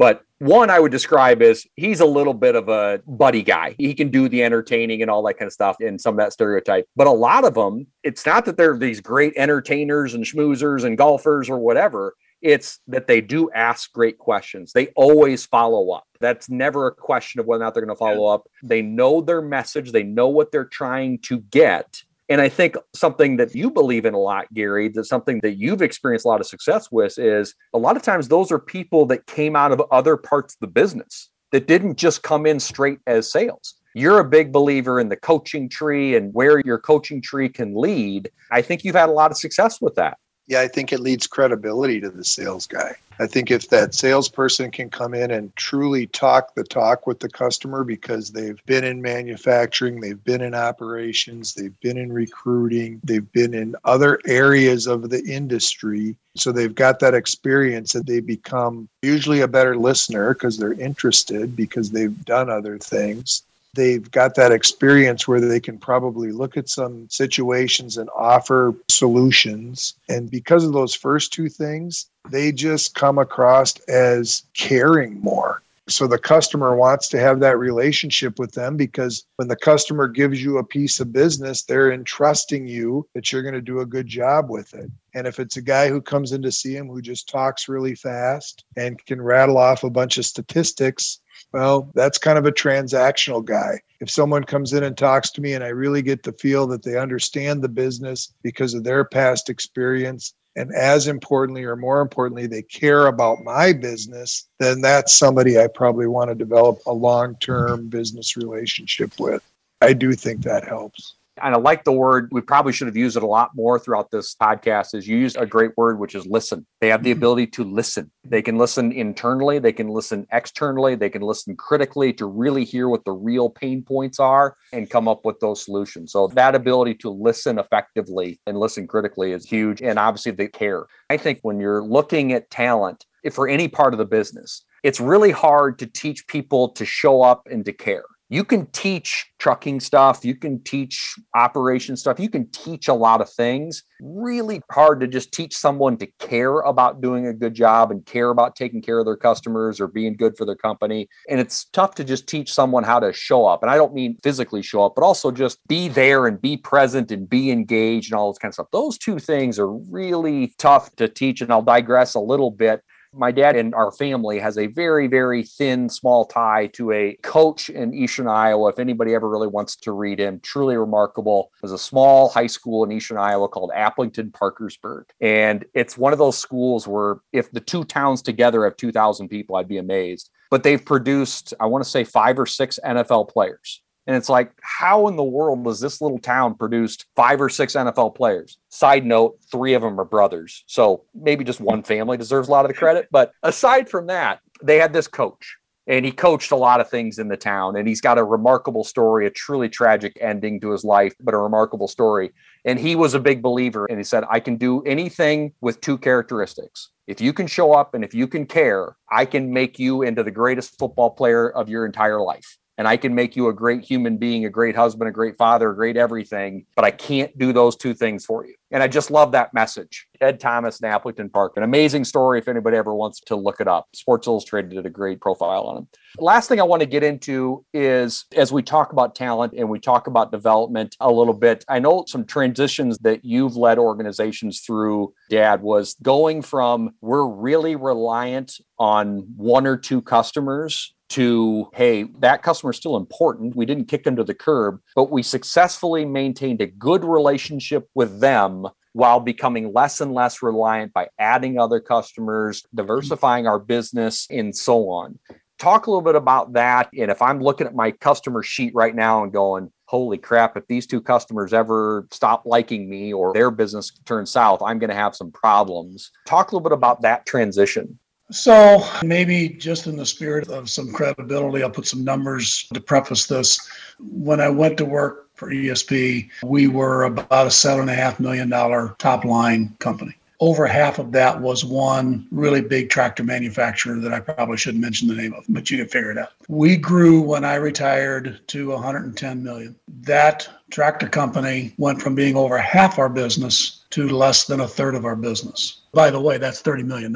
But 0.00 0.22
one 0.38 0.70
I 0.70 0.80
would 0.80 0.92
describe 0.92 1.42
as 1.42 1.66
he's 1.76 2.00
a 2.00 2.06
little 2.06 2.32
bit 2.32 2.56
of 2.56 2.70
a 2.70 3.02
buddy 3.06 3.42
guy. 3.42 3.74
He 3.76 3.92
can 3.92 4.08
do 4.08 4.30
the 4.30 4.42
entertaining 4.42 5.02
and 5.02 5.10
all 5.10 5.22
that 5.24 5.34
kind 5.34 5.46
of 5.46 5.52
stuff 5.52 5.76
and 5.80 6.00
some 6.00 6.14
of 6.14 6.18
that 6.24 6.32
stereotype. 6.32 6.86
But 6.96 7.06
a 7.06 7.12
lot 7.12 7.44
of 7.44 7.52
them, 7.52 7.86
it's 8.02 8.24
not 8.24 8.46
that 8.46 8.56
they're 8.56 8.78
these 8.78 9.02
great 9.02 9.34
entertainers 9.36 10.14
and 10.14 10.24
schmoozers 10.24 10.84
and 10.84 10.96
golfers 10.96 11.50
or 11.50 11.58
whatever. 11.58 12.14
It's 12.40 12.80
that 12.86 13.06
they 13.06 13.20
do 13.20 13.50
ask 13.50 13.92
great 13.92 14.16
questions. 14.16 14.72
They 14.72 14.86
always 14.96 15.44
follow 15.44 15.90
up. 15.90 16.06
That's 16.18 16.48
never 16.48 16.86
a 16.86 16.94
question 16.94 17.38
of 17.38 17.44
whether 17.44 17.62
or 17.62 17.66
not 17.66 17.74
they're 17.74 17.84
going 17.84 17.94
to 17.94 17.98
follow 17.98 18.26
up. 18.26 18.48
They 18.62 18.80
know 18.80 19.20
their 19.20 19.42
message, 19.42 19.92
they 19.92 20.02
know 20.02 20.28
what 20.28 20.50
they're 20.50 20.64
trying 20.64 21.18
to 21.24 21.40
get. 21.40 22.02
And 22.30 22.40
I 22.40 22.48
think 22.48 22.76
something 22.94 23.36
that 23.38 23.56
you 23.56 23.72
believe 23.72 24.06
in 24.06 24.14
a 24.14 24.18
lot, 24.18 24.46
Gary, 24.54 24.88
that 24.90 25.04
something 25.04 25.40
that 25.42 25.56
you've 25.56 25.82
experienced 25.82 26.24
a 26.24 26.28
lot 26.28 26.40
of 26.40 26.46
success 26.46 26.88
with 26.90 27.18
is 27.18 27.56
a 27.74 27.78
lot 27.78 27.96
of 27.96 28.02
times 28.02 28.28
those 28.28 28.52
are 28.52 28.58
people 28.60 29.04
that 29.06 29.26
came 29.26 29.56
out 29.56 29.72
of 29.72 29.82
other 29.90 30.16
parts 30.16 30.54
of 30.54 30.60
the 30.60 30.68
business 30.68 31.30
that 31.50 31.66
didn't 31.66 31.98
just 31.98 32.22
come 32.22 32.46
in 32.46 32.60
straight 32.60 33.00
as 33.08 33.32
sales. 33.32 33.74
You're 33.96 34.20
a 34.20 34.24
big 34.24 34.52
believer 34.52 35.00
in 35.00 35.08
the 35.08 35.16
coaching 35.16 35.68
tree 35.68 36.14
and 36.14 36.32
where 36.32 36.60
your 36.60 36.78
coaching 36.78 37.20
tree 37.20 37.48
can 37.48 37.74
lead. 37.74 38.30
I 38.52 38.62
think 38.62 38.84
you've 38.84 38.94
had 38.94 39.08
a 39.08 39.12
lot 39.12 39.32
of 39.32 39.36
success 39.36 39.80
with 39.80 39.96
that 39.96 40.16
yeah, 40.50 40.60
I 40.60 40.66
think 40.66 40.92
it 40.92 40.98
leads 40.98 41.28
credibility 41.28 42.00
to 42.00 42.10
the 42.10 42.24
sales 42.24 42.66
guy. 42.66 42.96
I 43.20 43.28
think 43.28 43.52
if 43.52 43.68
that 43.68 43.94
salesperson 43.94 44.72
can 44.72 44.90
come 44.90 45.14
in 45.14 45.30
and 45.30 45.54
truly 45.54 46.08
talk 46.08 46.56
the 46.56 46.64
talk 46.64 47.06
with 47.06 47.20
the 47.20 47.28
customer 47.28 47.84
because 47.84 48.30
they've 48.30 48.60
been 48.66 48.82
in 48.82 49.00
manufacturing, 49.00 50.00
they've 50.00 50.22
been 50.24 50.40
in 50.40 50.54
operations, 50.54 51.54
they've 51.54 51.78
been 51.80 51.96
in 51.96 52.12
recruiting, 52.12 53.00
they've 53.04 53.30
been 53.30 53.54
in 53.54 53.76
other 53.84 54.18
areas 54.26 54.88
of 54.88 55.10
the 55.10 55.22
industry. 55.24 56.16
So 56.34 56.50
they've 56.50 56.74
got 56.74 56.98
that 56.98 57.14
experience 57.14 57.94
and 57.94 58.04
they 58.04 58.18
become 58.18 58.88
usually 59.02 59.42
a 59.42 59.48
better 59.48 59.76
listener 59.76 60.34
because 60.34 60.58
they're 60.58 60.72
interested 60.72 61.54
because 61.54 61.90
they've 61.90 62.24
done 62.24 62.50
other 62.50 62.76
things 62.76 63.44
they've 63.74 64.10
got 64.10 64.34
that 64.34 64.52
experience 64.52 65.26
where 65.28 65.40
they 65.40 65.60
can 65.60 65.78
probably 65.78 66.32
look 66.32 66.56
at 66.56 66.68
some 66.68 67.08
situations 67.08 67.96
and 67.96 68.10
offer 68.16 68.74
solutions. 68.88 69.94
And 70.08 70.30
because 70.30 70.64
of 70.64 70.72
those 70.72 70.94
first 70.94 71.32
two 71.32 71.48
things, 71.48 72.06
they 72.30 72.52
just 72.52 72.94
come 72.94 73.18
across 73.18 73.78
as 73.80 74.42
caring 74.54 75.20
more. 75.20 75.62
So 75.90 76.06
the 76.06 76.18
customer 76.18 76.76
wants 76.76 77.08
to 77.08 77.18
have 77.18 77.40
that 77.40 77.58
relationship 77.58 78.38
with 78.38 78.52
them 78.52 78.76
because 78.76 79.24
when 79.36 79.48
the 79.48 79.56
customer 79.56 80.06
gives 80.06 80.42
you 80.42 80.58
a 80.58 80.64
piece 80.64 81.00
of 81.00 81.12
business, 81.12 81.64
they're 81.64 81.92
entrusting 81.92 82.68
you 82.68 83.08
that 83.14 83.32
you're 83.32 83.42
going 83.42 83.54
to 83.54 83.60
do 83.60 83.80
a 83.80 83.86
good 83.86 84.06
job 84.06 84.50
with 84.50 84.72
it. 84.72 84.88
And 85.14 85.26
if 85.26 85.40
it's 85.40 85.56
a 85.56 85.62
guy 85.62 85.88
who 85.88 86.00
comes 86.00 86.30
in 86.30 86.42
to 86.42 86.52
see 86.52 86.76
him 86.76 86.86
who 86.86 87.02
just 87.02 87.28
talks 87.28 87.68
really 87.68 87.96
fast 87.96 88.64
and 88.76 89.04
can 89.06 89.20
rattle 89.20 89.58
off 89.58 89.82
a 89.82 89.90
bunch 89.90 90.16
of 90.16 90.26
statistics, 90.26 91.20
well, 91.52 91.90
that's 91.94 92.18
kind 92.18 92.38
of 92.38 92.46
a 92.46 92.52
transactional 92.52 93.44
guy. 93.44 93.80
If 94.00 94.10
someone 94.10 94.44
comes 94.44 94.72
in 94.72 94.84
and 94.84 94.96
talks 94.96 95.30
to 95.32 95.40
me 95.40 95.54
and 95.54 95.64
I 95.64 95.68
really 95.68 96.02
get 96.02 96.22
to 96.22 96.32
feel 96.32 96.66
that 96.68 96.84
they 96.84 96.96
understand 96.96 97.62
the 97.62 97.68
business 97.68 98.32
because 98.42 98.74
of 98.74 98.84
their 98.84 99.04
past 99.04 99.50
experience, 99.50 100.34
and 100.56 100.74
as 100.74 101.06
importantly 101.06 101.64
or 101.64 101.76
more 101.76 102.00
importantly, 102.00 102.46
they 102.46 102.62
care 102.62 103.06
about 103.06 103.44
my 103.44 103.72
business, 103.72 104.48
then 104.58 104.80
that's 104.80 105.12
somebody 105.12 105.58
I 105.58 105.68
probably 105.68 106.06
want 106.06 106.30
to 106.30 106.34
develop 106.34 106.78
a 106.86 106.92
long 106.92 107.36
term 107.36 107.88
business 107.88 108.36
relationship 108.36 109.12
with. 109.18 109.42
I 109.80 109.92
do 109.92 110.12
think 110.12 110.42
that 110.42 110.66
helps 110.66 111.14
and 111.42 111.54
I 111.54 111.58
like 111.58 111.84
the 111.84 111.92
word. 111.92 112.28
We 112.32 112.40
probably 112.40 112.72
should 112.72 112.86
have 112.86 112.96
used 112.96 113.16
it 113.16 113.22
a 113.22 113.26
lot 113.26 113.50
more 113.54 113.78
throughout 113.78 114.10
this 114.10 114.34
podcast. 114.34 114.94
Is 114.94 115.06
you 115.06 115.16
used 115.16 115.36
a 115.36 115.46
great 115.46 115.76
word, 115.76 115.98
which 115.98 116.14
is 116.14 116.26
listen. 116.26 116.66
They 116.80 116.88
have 116.88 117.02
the 117.02 117.10
mm-hmm. 117.10 117.18
ability 117.18 117.46
to 117.48 117.64
listen. 117.64 118.10
They 118.24 118.42
can 118.42 118.58
listen 118.58 118.92
internally. 118.92 119.58
They 119.58 119.72
can 119.72 119.88
listen 119.88 120.26
externally. 120.32 120.94
They 120.94 121.10
can 121.10 121.22
listen 121.22 121.56
critically 121.56 122.12
to 122.14 122.26
really 122.26 122.64
hear 122.64 122.88
what 122.88 123.04
the 123.04 123.12
real 123.12 123.50
pain 123.50 123.82
points 123.82 124.20
are 124.20 124.56
and 124.72 124.90
come 124.90 125.08
up 125.08 125.24
with 125.24 125.40
those 125.40 125.64
solutions. 125.64 126.12
So 126.12 126.28
that 126.28 126.54
ability 126.54 126.94
to 126.96 127.10
listen 127.10 127.58
effectively 127.58 128.40
and 128.46 128.58
listen 128.58 128.86
critically 128.86 129.32
is 129.32 129.46
huge. 129.46 129.82
And 129.82 129.98
obviously, 129.98 130.32
they 130.32 130.48
care. 130.48 130.86
I 131.08 131.16
think 131.16 131.40
when 131.42 131.60
you're 131.60 131.82
looking 131.82 132.32
at 132.32 132.50
talent 132.50 133.04
for 133.32 133.48
any 133.48 133.68
part 133.68 133.94
of 133.94 133.98
the 133.98 134.04
business, 134.04 134.64
it's 134.82 135.00
really 135.00 135.30
hard 135.30 135.78
to 135.80 135.86
teach 135.86 136.26
people 136.26 136.70
to 136.70 136.86
show 136.86 137.22
up 137.22 137.46
and 137.50 137.64
to 137.66 137.72
care 137.72 138.04
you 138.30 138.44
can 138.44 138.66
teach 138.66 139.26
trucking 139.38 139.80
stuff, 139.80 140.24
you 140.24 140.36
can 140.36 140.62
teach 140.62 141.16
operation 141.34 141.96
stuff, 141.96 142.20
you 142.20 142.30
can 142.30 142.48
teach 142.50 142.86
a 142.86 142.94
lot 142.94 143.20
of 143.20 143.28
things. 143.28 143.82
Really 144.00 144.62
hard 144.70 145.00
to 145.00 145.08
just 145.08 145.32
teach 145.32 145.56
someone 145.56 145.96
to 145.96 146.06
care 146.20 146.60
about 146.60 147.00
doing 147.00 147.26
a 147.26 147.34
good 147.34 147.54
job 147.54 147.90
and 147.90 148.06
care 148.06 148.30
about 148.30 148.54
taking 148.54 148.82
care 148.82 149.00
of 149.00 149.04
their 149.04 149.16
customers 149.16 149.80
or 149.80 149.88
being 149.88 150.14
good 150.14 150.36
for 150.36 150.44
their 150.44 150.54
company. 150.54 151.08
And 151.28 151.40
it's 151.40 151.64
tough 151.66 151.96
to 151.96 152.04
just 152.04 152.28
teach 152.28 152.52
someone 152.52 152.84
how 152.84 153.00
to 153.00 153.12
show 153.12 153.46
up. 153.46 153.62
And 153.62 153.70
I 153.70 153.76
don't 153.76 153.94
mean 153.94 154.16
physically 154.22 154.62
show 154.62 154.84
up, 154.84 154.94
but 154.94 155.02
also 155.02 155.32
just 155.32 155.58
be 155.66 155.88
there 155.88 156.28
and 156.28 156.40
be 156.40 156.56
present 156.56 157.10
and 157.10 157.28
be 157.28 157.50
engaged 157.50 158.12
and 158.12 158.18
all 158.18 158.32
this 158.32 158.38
kind 158.38 158.50
of 158.50 158.54
stuff. 158.54 158.68
Those 158.72 158.96
two 158.96 159.18
things 159.18 159.58
are 159.58 159.72
really 159.72 160.54
tough 160.56 160.94
to 160.96 161.08
teach. 161.08 161.40
And 161.40 161.52
I'll 161.52 161.62
digress 161.62 162.14
a 162.14 162.20
little 162.20 162.52
bit 162.52 162.80
my 163.12 163.32
dad 163.32 163.56
and 163.56 163.74
our 163.74 163.90
family 163.90 164.38
has 164.38 164.56
a 164.56 164.66
very, 164.66 165.06
very 165.06 165.42
thin, 165.42 165.88
small 165.88 166.24
tie 166.24 166.68
to 166.68 166.92
a 166.92 167.16
coach 167.22 167.68
in 167.68 167.92
Eastern 167.92 168.28
Iowa. 168.28 168.68
If 168.68 168.78
anybody 168.78 169.14
ever 169.14 169.28
really 169.28 169.48
wants 169.48 169.76
to 169.76 169.92
read 169.92 170.20
him, 170.20 170.40
truly 170.40 170.76
remarkable. 170.76 171.50
There's 171.60 171.72
a 171.72 171.78
small 171.78 172.28
high 172.28 172.46
school 172.46 172.84
in 172.84 172.92
Eastern 172.92 173.18
Iowa 173.18 173.48
called 173.48 173.70
Aplington 173.74 174.32
Parkersburg. 174.32 175.06
And 175.20 175.64
it's 175.74 175.98
one 175.98 176.12
of 176.12 176.18
those 176.18 176.38
schools 176.38 176.86
where 176.86 177.16
if 177.32 177.50
the 177.50 177.60
two 177.60 177.84
towns 177.84 178.22
together 178.22 178.64
have 178.64 178.76
2,000 178.76 179.28
people, 179.28 179.56
I'd 179.56 179.68
be 179.68 179.78
amazed. 179.78 180.30
But 180.50 180.62
they've 180.62 180.84
produced, 180.84 181.54
I 181.60 181.66
want 181.66 181.84
to 181.84 181.90
say, 181.90 182.04
five 182.04 182.38
or 182.38 182.46
six 182.46 182.78
NFL 182.84 183.28
players. 183.28 183.82
And 184.10 184.16
it's 184.16 184.28
like, 184.28 184.50
how 184.60 185.06
in 185.06 185.14
the 185.14 185.22
world 185.22 185.62
does 185.62 185.78
this 185.78 186.00
little 186.00 186.18
town 186.18 186.56
produced 186.56 187.06
five 187.14 187.40
or 187.40 187.48
six 187.48 187.74
NFL 187.74 188.16
players? 188.16 188.58
Side 188.68 189.06
note, 189.06 189.38
three 189.48 189.74
of 189.74 189.82
them 189.82 190.00
are 190.00 190.04
brothers. 190.04 190.64
So 190.66 191.04
maybe 191.14 191.44
just 191.44 191.60
one 191.60 191.84
family 191.84 192.16
deserves 192.16 192.48
a 192.48 192.50
lot 192.50 192.64
of 192.64 192.70
the 192.70 192.76
credit. 192.76 193.06
But 193.12 193.30
aside 193.44 193.88
from 193.88 194.08
that, 194.08 194.40
they 194.64 194.78
had 194.78 194.92
this 194.92 195.06
coach 195.06 195.58
and 195.86 196.04
he 196.04 196.10
coached 196.10 196.50
a 196.50 196.56
lot 196.56 196.80
of 196.80 196.90
things 196.90 197.20
in 197.20 197.28
the 197.28 197.36
town 197.36 197.76
and 197.76 197.86
he's 197.86 198.00
got 198.00 198.18
a 198.18 198.24
remarkable 198.24 198.82
story 198.82 199.28
a 199.28 199.30
truly 199.30 199.68
tragic 199.68 200.18
ending 200.20 200.60
to 200.60 200.72
his 200.72 200.84
life 200.84 201.14
but 201.20 201.32
a 201.32 201.38
remarkable 201.38 201.88
story 201.88 202.32
and 202.64 202.78
he 202.78 202.94
was 202.94 203.14
a 203.14 203.20
big 203.20 203.40
believer 203.40 203.86
and 203.86 203.98
he 203.98 204.04
said 204.04 204.22
i 204.28 204.38
can 204.38 204.56
do 204.56 204.82
anything 204.82 205.54
with 205.62 205.80
two 205.80 205.96
characteristics 205.96 206.90
if 207.06 207.18
you 207.20 207.32
can 207.32 207.46
show 207.46 207.72
up 207.72 207.94
and 207.94 208.04
if 208.04 208.12
you 208.12 208.26
can 208.26 208.44
care 208.44 208.94
i 209.10 209.24
can 209.24 209.50
make 209.50 209.78
you 209.78 210.02
into 210.02 210.22
the 210.22 210.30
greatest 210.30 210.78
football 210.78 211.10
player 211.10 211.48
of 211.50 211.70
your 211.70 211.86
entire 211.86 212.20
life 212.20 212.58
and 212.80 212.88
I 212.88 212.96
can 212.96 213.14
make 213.14 213.36
you 213.36 213.48
a 213.48 213.52
great 213.52 213.84
human 213.84 214.16
being, 214.16 214.46
a 214.46 214.48
great 214.48 214.74
husband, 214.74 215.06
a 215.06 215.12
great 215.12 215.36
father, 215.36 215.68
a 215.68 215.74
great 215.74 215.98
everything, 215.98 216.64
but 216.74 216.82
I 216.82 216.90
can't 216.90 217.36
do 217.36 217.52
those 217.52 217.76
two 217.76 217.92
things 217.92 218.24
for 218.24 218.46
you. 218.46 218.54
And 218.70 218.82
I 218.82 218.88
just 218.88 219.10
love 219.10 219.32
that 219.32 219.52
message. 219.52 220.06
Ed 220.18 220.40
Thomas 220.40 220.80
in 220.80 220.88
Aplington 220.88 221.30
Park, 221.30 221.58
an 221.58 221.62
amazing 221.62 222.04
story 222.04 222.38
if 222.38 222.48
anybody 222.48 222.78
ever 222.78 222.94
wants 222.94 223.20
to 223.20 223.36
look 223.36 223.60
it 223.60 223.68
up. 223.68 223.88
Sports 223.94 224.26
Illustrated 224.26 224.70
did 224.70 224.86
a 224.86 224.90
great 224.90 225.20
profile 225.20 225.64
on 225.64 225.76
him. 225.76 225.88
Last 226.18 226.48
thing 226.48 226.58
I 226.58 226.62
want 226.62 226.80
to 226.80 226.86
get 226.86 227.02
into 227.02 227.66
is 227.74 228.24
as 228.34 228.50
we 228.50 228.62
talk 228.62 228.92
about 228.92 229.14
talent 229.14 229.52
and 229.54 229.68
we 229.68 229.78
talk 229.78 230.06
about 230.06 230.32
development 230.32 230.96
a 231.00 231.12
little 231.12 231.34
bit, 231.34 231.66
I 231.68 231.80
know 231.80 232.04
some 232.08 232.24
transitions 232.24 232.96
that 233.00 233.26
you've 233.26 233.56
led 233.56 233.76
organizations 233.78 234.60
through, 234.60 235.12
Dad, 235.28 235.60
was 235.60 235.96
going 236.02 236.40
from 236.40 236.94
we're 237.02 237.26
really 237.26 237.76
reliant 237.76 238.58
on 238.78 239.34
one 239.36 239.66
or 239.66 239.76
two 239.76 240.00
customers 240.00 240.94
to 241.10 241.68
hey 241.74 242.04
that 242.20 242.42
customer 242.42 242.70
is 242.70 242.76
still 242.76 242.96
important. 242.96 243.56
We 243.56 243.66
didn't 243.66 243.86
kick 243.86 244.04
them 244.04 244.16
to 244.16 244.24
the 244.24 244.34
curb 244.34 244.80
but 244.94 245.10
we 245.10 245.22
successfully 245.22 246.04
maintained 246.04 246.60
a 246.60 246.66
good 246.66 247.04
relationship 247.04 247.88
with 247.94 248.20
them 248.20 248.66
while 248.92 249.20
becoming 249.20 249.72
less 249.72 250.00
and 250.00 250.12
less 250.12 250.42
reliant 250.42 250.92
by 250.92 251.08
adding 251.18 251.58
other 251.58 251.80
customers 251.80 252.64
diversifying 252.74 253.46
our 253.46 253.58
business 253.58 254.26
and 254.30 254.56
so 254.56 254.88
on. 254.88 255.18
Talk 255.58 255.86
a 255.86 255.90
little 255.90 256.02
bit 256.02 256.16
about 256.16 256.54
that 256.54 256.88
and 256.96 257.10
if 257.10 257.20
i'm 257.20 257.38
looking 257.40 257.66
at 257.66 257.74
my 257.74 257.90
customer 257.90 258.42
sheet 258.42 258.74
right 258.74 258.94
now 258.94 259.22
and 259.22 259.32
going 259.32 259.70
holy 259.84 260.16
crap 260.16 260.56
if 260.56 260.66
these 260.68 260.86
two 260.86 261.00
customers 261.02 261.52
ever 261.52 262.06
stop 262.10 262.46
liking 262.46 262.88
me 262.88 263.12
or 263.12 263.34
their 263.34 263.50
business 263.50 263.92
turns 264.06 264.30
south 264.30 264.62
i'm 264.62 264.78
going 264.78 264.88
to 264.88 264.96
have 264.96 265.14
some 265.14 265.30
problems 265.30 266.12
talk 266.26 266.50
a 266.50 266.54
little 266.54 266.66
bit 266.66 266.72
about 266.72 267.02
that 267.02 267.26
transition 267.26 267.98
so 268.30 268.86
maybe 269.02 269.48
just 269.48 269.86
in 269.86 269.96
the 269.96 270.06
spirit 270.06 270.48
of 270.48 270.70
some 270.70 270.92
credibility, 270.92 271.62
I'll 271.62 271.70
put 271.70 271.86
some 271.86 272.04
numbers 272.04 272.68
to 272.72 272.80
preface 272.80 273.26
this. 273.26 273.58
When 273.98 274.40
I 274.40 274.48
went 274.48 274.78
to 274.78 274.84
work 274.84 275.30
for 275.34 275.50
ESP, 275.50 276.30
we 276.42 276.68
were 276.68 277.04
about 277.04 277.46
a 277.46 277.50
seven 277.50 277.82
and 277.82 277.90
a 277.90 277.94
half 277.94 278.20
million 278.20 278.48
dollar 278.48 278.94
top 278.98 279.24
line 279.24 279.74
company. 279.78 280.14
Over 280.40 280.66
half 280.66 280.98
of 280.98 281.12
that 281.12 281.38
was 281.38 281.66
one 281.66 282.26
really 282.30 282.62
big 282.62 282.88
tractor 282.88 283.22
manufacturer 283.22 284.00
that 284.00 284.14
I 284.14 284.20
probably 284.20 284.56
shouldn't 284.56 284.82
mention 284.82 285.06
the 285.06 285.14
name 285.14 285.34
of, 285.34 285.44
but 285.50 285.70
you 285.70 285.76
can 285.76 285.86
figure 285.86 286.10
it 286.10 286.16
out. 286.16 286.32
We 286.48 286.78
grew 286.78 287.20
when 287.20 287.44
I 287.44 287.56
retired 287.56 288.40
to 288.48 288.70
110 288.70 289.42
million. 289.42 289.76
That 290.00 290.48
tractor 290.70 291.08
company 291.08 291.74
went 291.76 292.00
from 292.00 292.14
being 292.14 292.36
over 292.36 292.56
half 292.56 292.98
our 292.98 293.10
business 293.10 293.84
to 293.90 294.08
less 294.08 294.46
than 294.46 294.60
a 294.60 294.68
third 294.68 294.94
of 294.94 295.04
our 295.04 295.16
business. 295.16 295.82
By 295.92 296.10
the 296.10 296.20
way, 296.20 296.38
that's 296.38 296.62
$30 296.62 296.84
million. 296.84 297.14